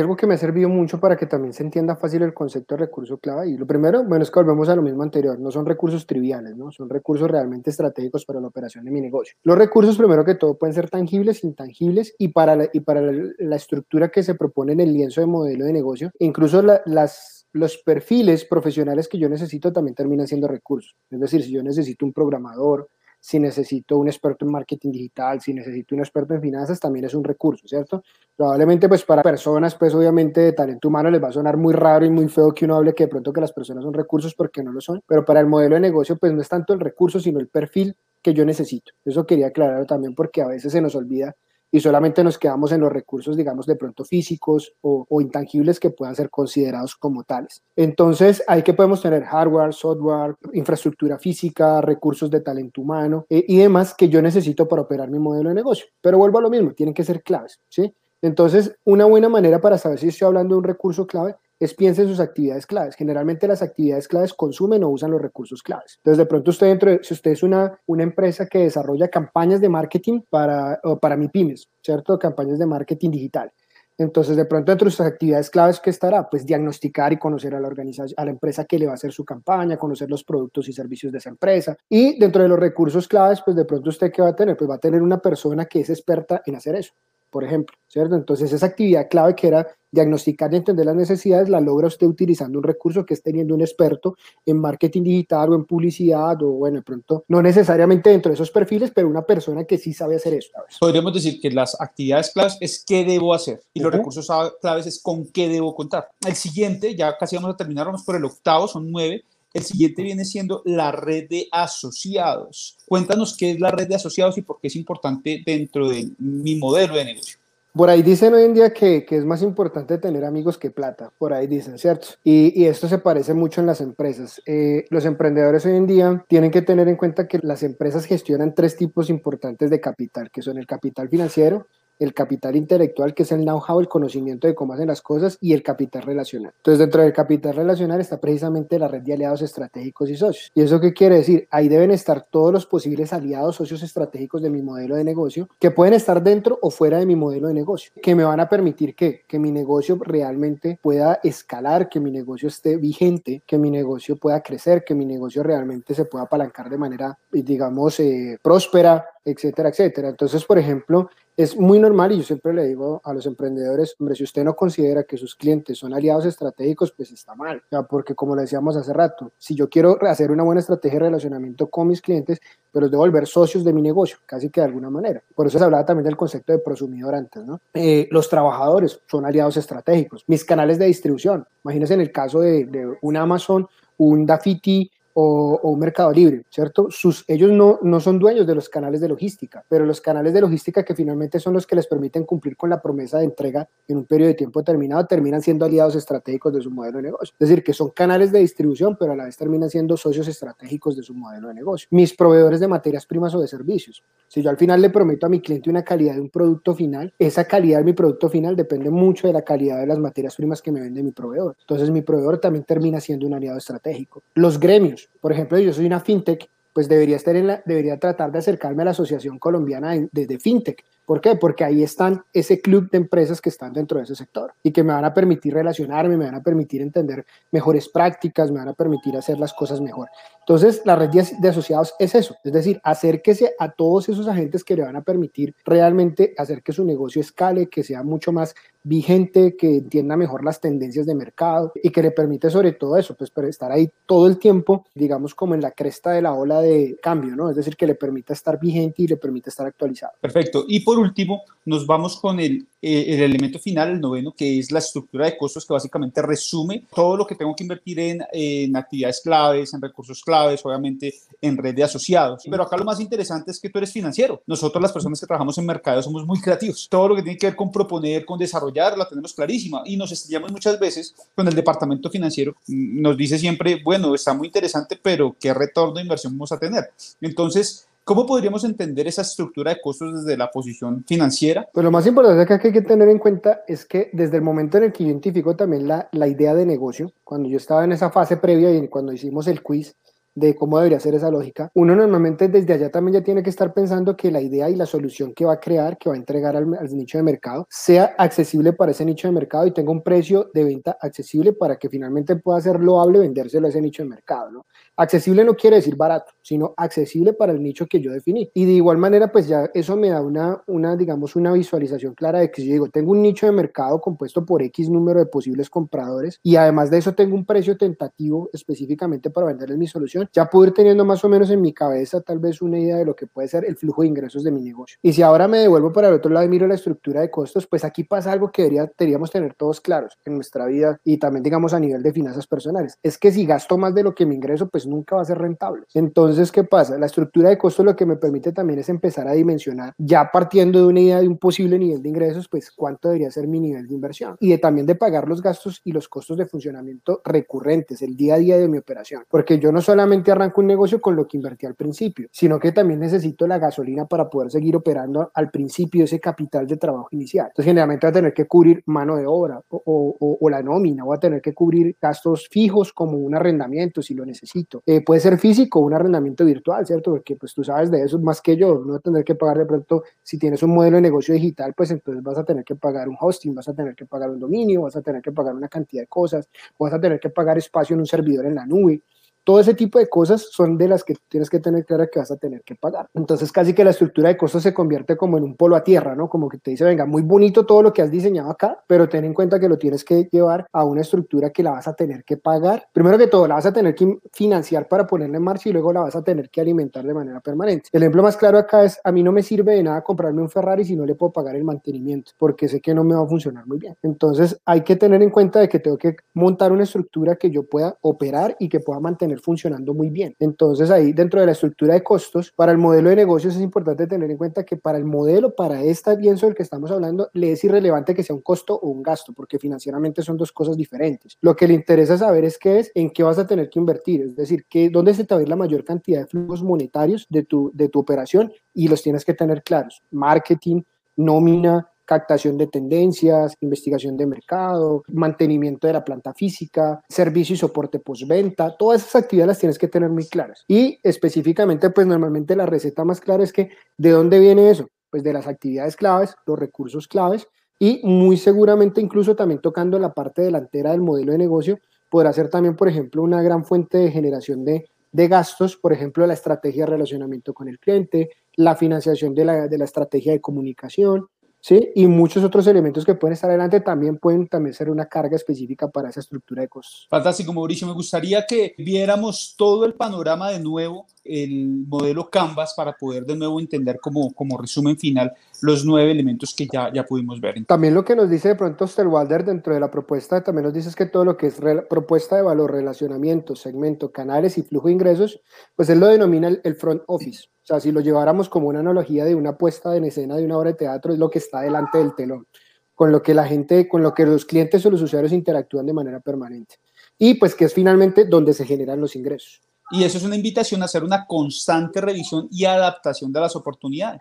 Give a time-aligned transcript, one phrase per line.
[0.00, 2.80] algo que me ha servido mucho para que también se entienda fácil el concepto de
[2.80, 3.50] recurso clave.
[3.50, 5.38] Y lo primero, bueno, es que volvemos a lo mismo anterior.
[5.38, 6.70] No son recursos triviales, ¿no?
[6.70, 9.34] Son recursos realmente estratégicos para la operación de mi negocio.
[9.42, 13.56] Los recursos, primero que todo, pueden ser tangibles, intangibles y para la, y para la,
[13.56, 16.10] estructura que se propone en el lienzo de modelo de negocio.
[16.18, 20.96] Incluso la, las, los perfiles profesionales que yo necesito también terminan siendo recursos.
[21.10, 22.88] Es decir, si yo necesito un programador,
[23.24, 27.14] si necesito un experto en marketing digital, si necesito un experto en finanzas, también es
[27.14, 28.02] un recurso, ¿cierto?
[28.36, 32.04] Probablemente pues para personas pues obviamente de talento humano les va a sonar muy raro
[32.04, 34.60] y muy feo que uno hable que de pronto que las personas son recursos porque
[34.64, 37.20] no lo son, pero para el modelo de negocio pues no es tanto el recurso
[37.20, 38.90] sino el perfil que yo necesito.
[39.04, 41.36] Eso quería aclararlo también porque a veces se nos olvida
[41.74, 46.14] y solamente nos quedamos en los recursos, digamos, de pronto físicos o, intangibles que puedan
[46.14, 47.62] ser considerados como tales.
[47.74, 53.56] Entonces, ahí que podemos tener hardware, software, infraestructura física, recursos de talento humano eh, y
[53.56, 55.86] demás que yo necesito para operar mi modelo de negocio.
[56.02, 57.94] Pero vuelvo a lo mismo, tienen que ser claves, ¿sí?
[58.20, 62.02] Entonces, una buena manera para saber si estoy hablando de un recurso clave es piense
[62.02, 62.96] en sus actividades claves.
[62.96, 65.98] Generalmente las actividades claves consumen o usan los recursos claves.
[65.98, 69.60] Entonces, de pronto usted dentro, de, si usted es una, una empresa que desarrolla campañas
[69.60, 72.18] de marketing para, o para mi pymes, ¿cierto?
[72.18, 73.52] Campañas de marketing digital.
[73.98, 76.28] Entonces, de pronto, entre sus actividades claves, ¿qué estará?
[76.28, 79.12] Pues diagnosticar y conocer a la organización, a la empresa que le va a hacer
[79.12, 81.76] su campaña, conocer los productos y servicios de esa empresa.
[81.88, 84.56] Y dentro de los recursos claves, pues de pronto usted, ¿qué va a tener?
[84.56, 86.94] Pues va a tener una persona que es experta en hacer eso
[87.32, 88.14] por ejemplo, ¿cierto?
[88.14, 92.58] Entonces esa actividad clave que era diagnosticar y entender las necesidades la logra usted utilizando
[92.58, 96.76] un recurso que es teniendo un experto en marketing digital o en publicidad o bueno,
[96.76, 100.34] de pronto no necesariamente dentro de esos perfiles, pero una persona que sí sabe hacer
[100.34, 100.50] eso.
[100.78, 103.84] Podríamos decir que las actividades claves es qué debo hacer y uh -huh.
[103.84, 104.28] los recursos
[104.60, 106.08] claves es con qué debo contar.
[106.26, 110.02] El siguiente, ya casi vamos a terminar, vamos por el octavo, son nueve, el siguiente
[110.02, 112.78] viene siendo la red de asociados.
[112.86, 116.56] Cuéntanos qué es la red de asociados y por qué es importante dentro de mi
[116.56, 117.42] modelo de negocio.
[117.74, 121.10] Por ahí dicen hoy en día que, que, es más importante tener amigos que plata,
[121.16, 122.08] por ahí dicen, ¿cierto?
[122.22, 124.42] Y, y esto se parece mucho en las empresas.
[124.44, 128.54] Eh, los emprendedores hoy en día tienen que tener en cuenta que las empresas gestionan
[128.54, 131.66] tres tipos importantes de capital, que son el capital financiero,
[131.98, 135.52] el capital intelectual, que es el know-how, el conocimiento de cómo hacen las cosas, y
[135.52, 136.52] el capital relacional.
[136.56, 140.50] Entonces, dentro del capital relacional está precisamente la red de aliados estratégicos y socios.
[140.54, 141.46] ¿Y eso qué quiere decir?
[141.50, 145.70] Ahí deben estar todos los posibles aliados, socios estratégicos de mi modelo de negocio, que
[145.70, 148.94] pueden estar dentro o fuera de mi modelo de negocio, que me van a permitir
[148.94, 154.16] que, que mi negocio realmente pueda escalar, que mi negocio esté vigente, que mi negocio
[154.16, 159.68] pueda crecer, que mi negocio realmente se pueda apalancar de manera, digamos, eh, próspera, etcétera,
[159.68, 160.08] etcétera.
[160.08, 161.08] Entonces, por ejemplo,
[161.42, 164.54] es muy normal y yo siempre le digo a los emprendedores, hombre, si usted no
[164.54, 167.62] considera que sus clientes son aliados estratégicos, pues está mal.
[167.88, 171.68] porque como le decíamos hace rato, si yo quiero hacer una buena estrategia de relacionamiento
[171.68, 174.66] con mis clientes, pero pues los debo volver socios de mi negocio, casi que de
[174.66, 175.22] alguna manera.
[175.34, 177.60] Por eso se hablaba también del concepto de prosumidor antes, ¿no?
[177.74, 180.24] Eh, los trabajadores son aliados estratégicos.
[180.26, 183.66] Mis canales de distribución, imagínense en el caso de, de un Amazon,
[183.98, 186.88] un Dafiti, o, un Mercado Libre, ¿cierto?
[187.26, 190.84] Ellos no, no son dueños de los canales de logística, pero los canales de logística
[190.84, 194.04] que finalmente son los que les permiten cumplir con la promesa de entrega en un
[194.04, 197.34] periodo de tiempo determinado, terminan siendo aliados estratégicos de su modelo de negocio.
[197.38, 200.96] Es decir, que son canales de distribución, pero a la vez terminan siendo socios estratégicos
[200.96, 201.88] de su modelo de negocio.
[201.90, 204.02] Mis proveedores de materias primas o de servicios.
[204.28, 207.12] Si yo al final le prometo a mi cliente una calidad de un producto final,
[207.18, 210.62] esa calidad de mi producto final depende mucho de la calidad de las materias primas
[210.62, 211.56] que me vende mi proveedor.
[211.60, 214.22] Entonces mi proveedor también termina siendo un aliado estratégico.
[214.34, 218.32] Los gremios por ejemplo, yo soy una fintech, pues debería, estar en la, debería tratar
[218.32, 220.84] de acercarme a la Asociación Colombiana de, de, Fintech.
[221.06, 221.36] ¿Por qué?
[221.36, 224.82] Porque ahí están ese club de empresas que están dentro de ese sector y que
[224.82, 228.74] me van a permitir relacionarme, me van a permitir entender mejores prácticas, me van a
[228.74, 230.08] permitir hacer las cosas mejor.
[230.40, 234.74] Entonces, la red de asociados es eso, es decir, acérquese a todos esos agentes que
[234.74, 239.56] le van a permitir realmente hacer que su negocio escale, que sea mucho más vigente,
[239.56, 243.30] que entienda mejor las tendencias de mercado y que le permite sobre todo eso, pues
[243.48, 247.36] estar ahí todo el tiempo, digamos como en la cresta de la ola de cambio,
[247.36, 247.50] ¿no?
[247.50, 250.12] Es decir, que le permita estar vigente y le permite estar actualizado.
[250.20, 250.64] Perfecto.
[250.68, 254.72] Y por último, nos vamos con el, eh, el elemento final, el noveno, que es
[254.72, 258.74] la estructura de costos que básicamente resume todo lo que tengo que invertir en, en
[258.76, 262.42] actividades claves, en recursos claves, obviamente en red de asociados.
[262.50, 264.42] Pero acá lo más interesante es que tú eres financiero.
[264.46, 266.88] Nosotros las personas que trabajamos en mercado somos muy creativos.
[266.90, 270.10] Todo lo que tiene que ver con proponer, con desarrollar, la tenemos clarísima y nos
[270.10, 272.56] estrellamos muchas veces con el departamento financiero.
[272.66, 276.90] Nos dice siempre, bueno, está muy interesante, pero ¿qué retorno de inversión vamos a tener?
[277.20, 281.68] Entonces, ¿Cómo podríamos entender esa estructura de costos desde la posición financiera?
[281.72, 284.76] Pues lo más importante que hay que tener en cuenta es que desde el momento
[284.78, 287.92] en el que yo identifico también la, la idea de negocio, cuando yo estaba en
[287.92, 289.94] esa fase previa y cuando hicimos el quiz,
[290.34, 293.72] de cómo debería ser esa lógica, uno normalmente desde allá también ya tiene que estar
[293.74, 296.56] pensando que la idea y la solución que va a crear, que va a entregar
[296.56, 300.50] al, nicho de mercado, sea accesible para ese nicho de mercado y tenga un precio
[300.54, 304.50] de venta accesible para que finalmente pueda ser loable vendérselo a ese nicho de mercado.
[304.50, 304.66] ¿no?
[304.96, 308.50] Accesible no quiere decir barato, sino accesible para el nicho que yo definí.
[308.54, 312.40] Y de igual manera, pues ya eso me da una, una digamos, una visualización clara
[312.40, 315.26] de que si yo digo, tengo un nicho de mercado compuesto por X número de
[315.26, 320.21] posibles compradores y además de eso tengo un precio tentativo específicamente para venderles mi solución,
[320.32, 323.04] ya puedo ir teniendo más o menos en mi cabeza tal vez una idea de
[323.04, 324.98] lo que puede ser el flujo de ingresos de mi negocio.
[325.02, 327.66] Y si ahora me devuelvo para el otro lado y miro la estructura de costos,
[327.66, 331.42] pues aquí pasa algo que debería, deberíamos tener todos claros en nuestra vida y también
[331.42, 332.98] digamos a nivel de finanzas personales.
[333.02, 335.38] Es que si gasto más de lo que me ingreso, pues nunca va a ser
[335.38, 335.84] rentable.
[335.94, 336.98] Entonces, ¿qué pasa?
[336.98, 340.80] La estructura de costos lo que me permite también es empezar a dimensionar, ya partiendo
[340.80, 343.86] de una idea de un posible nivel de ingresos, pues cuánto debería ser mi nivel
[343.86, 348.16] de inversión y también de pagar los gastos y los costos de funcionamiento recurrentes, el
[348.16, 349.24] día a día de mi operación.
[349.28, 352.72] Porque yo no solamente arranco un negocio con lo que invertí al principio, sino que
[352.72, 357.46] también necesito la gasolina para poder seguir operando al principio ese capital de trabajo inicial.
[357.48, 361.16] Entonces, generalmente voy a tener que cubrir mano de obra o, o, la nómina, voy
[361.16, 364.82] a tener que cubrir gastos fijos como un arrendamiento si lo necesito.
[364.86, 367.12] Eh, puede ser físico o un arrendamiento virtual, ¿cierto?
[367.12, 369.58] Porque pues tú sabes de eso más que yo, no voy a tener que pagar
[369.58, 372.76] de pronto, si tienes un modelo de negocio digital, pues entonces vas a tener que
[372.76, 375.54] pagar un hosting, vas a tener que pagar un dominio, vas a tener que pagar
[375.54, 376.48] una cantidad de cosas,
[376.78, 379.02] vas a tener que pagar espacio en un servidor en la nube.
[379.44, 382.30] Todo ese tipo de cosas son de las que tienes que tener clara que vas
[382.30, 383.08] a tener que pagar.
[383.14, 386.14] Entonces casi que la estructura de costos se convierte como en un polo a tierra,
[386.14, 386.28] ¿no?
[386.28, 389.24] Como que te dice, venga, muy bonito todo lo que has diseñado acá, pero ten
[389.24, 392.24] en cuenta que lo tienes que llevar a una estructura que la vas a tener
[392.24, 392.86] que pagar.
[392.92, 395.92] Primero que todo, la vas a tener que financiar para ponerla en marcha y luego
[395.92, 397.88] la vas a tener que alimentar de manera permanente.
[397.92, 400.50] El ejemplo más claro acá es, a mí no me sirve de nada comprarme un
[400.50, 403.26] Ferrari si no le puedo pagar el mantenimiento, porque sé que no me va a
[403.26, 403.96] funcionar muy bien.
[404.02, 407.64] Entonces hay que tener en cuenta de que tengo que montar una estructura que yo
[407.64, 410.34] pueda operar y que pueda mantener funcionando muy bien.
[410.38, 414.06] Entonces ahí dentro de la estructura de costos, para el modelo de negocios es importante
[414.06, 417.52] tener en cuenta que para el modelo, para este lienzo del que estamos hablando, le
[417.52, 421.38] es irrelevante que sea un costo o un gasto, porque financieramente son dos cosas diferentes.
[421.40, 424.22] Lo que le interesa saber es qué es, en qué vas a tener que invertir,
[424.22, 427.26] es decir, que, dónde se te va a ir la mayor cantidad de flujos monetarios
[427.28, 430.02] de tu, de tu operación y los tienes que tener claros.
[430.10, 430.82] Marketing,
[431.16, 437.98] nómina, captación de tendencias, investigación de mercado, mantenimiento de la planta física, servicio y soporte
[437.98, 440.64] postventa, todas esas actividades las tienes que tener muy claras.
[440.68, 444.88] Y específicamente, pues normalmente la receta más clara es que ¿de dónde viene eso?
[445.10, 447.46] Pues de las actividades claves, los recursos claves
[447.78, 451.78] y muy seguramente incluso también tocando la parte delantera del modelo de negocio,
[452.10, 456.26] podrá ser también, por ejemplo, una gran fuente de generación de, de gastos, por ejemplo,
[456.26, 460.40] la estrategia de relacionamiento con el cliente, la financiación de la, de la estrategia de
[460.40, 461.26] comunicación,
[461.62, 461.90] ¿sí?
[461.94, 465.88] Y muchos otros elementos que pueden estar adelante también pueden también ser una carga específica
[465.88, 467.06] para esa estructura de costos.
[467.08, 467.86] Fantástico, Mauricio.
[467.86, 473.36] Me gustaría que viéramos todo el panorama de nuevo, el modelo Canvas, para poder de
[473.36, 475.32] nuevo entender como, como resumen final
[475.62, 477.64] los nueve elementos que ya, ya pudimos ver.
[477.66, 480.88] También lo que nos dice de pronto Osterwalder dentro de la propuesta, también nos dice
[480.88, 484.94] es que todo lo que es propuesta de valor, relacionamiento, segmento, canales y flujo de
[484.94, 485.40] ingresos,
[485.76, 487.44] pues él lo denomina el front office.
[487.72, 490.72] Sea, si lo lleváramos como una analogía de una puesta en escena de una obra
[490.72, 492.46] de teatro, es lo que está delante del telón,
[492.94, 495.94] con lo que la gente, con lo que los clientes o los usuarios interactúan de
[495.94, 496.74] manera permanente.
[497.16, 499.62] Y pues que es finalmente donde se generan los ingresos.
[499.90, 504.20] Y eso es una invitación a hacer una constante revisión y adaptación de las oportunidades.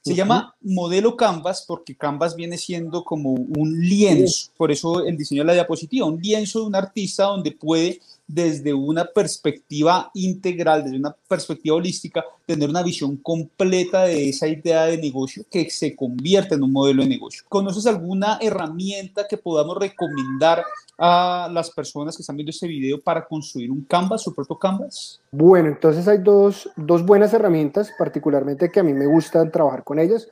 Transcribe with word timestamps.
Se 0.00 0.14
llama 0.14 0.54
modelo 0.60 1.16
Canvas 1.16 1.64
porque 1.66 1.96
Canvas 1.96 2.36
viene 2.36 2.56
siendo 2.56 3.02
como 3.02 3.32
un 3.32 3.80
lienzo, 3.80 4.52
por 4.56 4.70
eso 4.70 5.04
el 5.04 5.16
diseño 5.16 5.42
de 5.42 5.46
la 5.46 5.54
diapositiva, 5.54 6.06
un 6.06 6.20
lienzo 6.20 6.60
de 6.60 6.66
un 6.66 6.76
artista 6.76 7.24
donde 7.24 7.50
puede 7.50 8.00
desde 8.32 8.72
una 8.72 9.04
perspectiva 9.04 10.10
integral, 10.14 10.84
desde 10.84 10.96
una 10.96 11.14
perspectiva 11.28 11.76
holística, 11.76 12.24
tener 12.46 12.70
una 12.70 12.82
visión 12.82 13.18
completa 13.18 14.04
de 14.04 14.30
esa 14.30 14.48
idea 14.48 14.84
de 14.86 14.96
negocio 14.96 15.44
que 15.50 15.68
se 15.68 15.94
convierte 15.94 16.54
en 16.54 16.62
un 16.62 16.72
modelo 16.72 17.02
de 17.02 17.10
negocio. 17.10 17.42
¿Conoces 17.50 17.84
alguna 17.86 18.38
herramienta 18.40 19.26
que 19.28 19.36
podamos 19.36 19.76
recomendar 19.76 20.64
a 20.96 21.50
las 21.52 21.70
personas 21.70 22.16
que 22.16 22.22
están 22.22 22.36
viendo 22.36 22.50
este 22.50 22.68
video 22.68 22.98
para 22.98 23.26
construir 23.26 23.70
un 23.70 23.82
Canvas, 23.82 24.22
su 24.22 24.34
propio 24.34 24.58
Canvas? 24.58 25.20
Bueno, 25.30 25.68
entonces 25.68 26.08
hay 26.08 26.18
dos, 26.18 26.70
dos 26.74 27.04
buenas 27.04 27.34
herramientas, 27.34 27.90
particularmente 27.98 28.70
que 28.70 28.80
a 28.80 28.84
mí 28.84 28.94
me 28.94 29.06
gusta 29.06 29.50
trabajar 29.50 29.84
con 29.84 29.98
ellas 29.98 30.28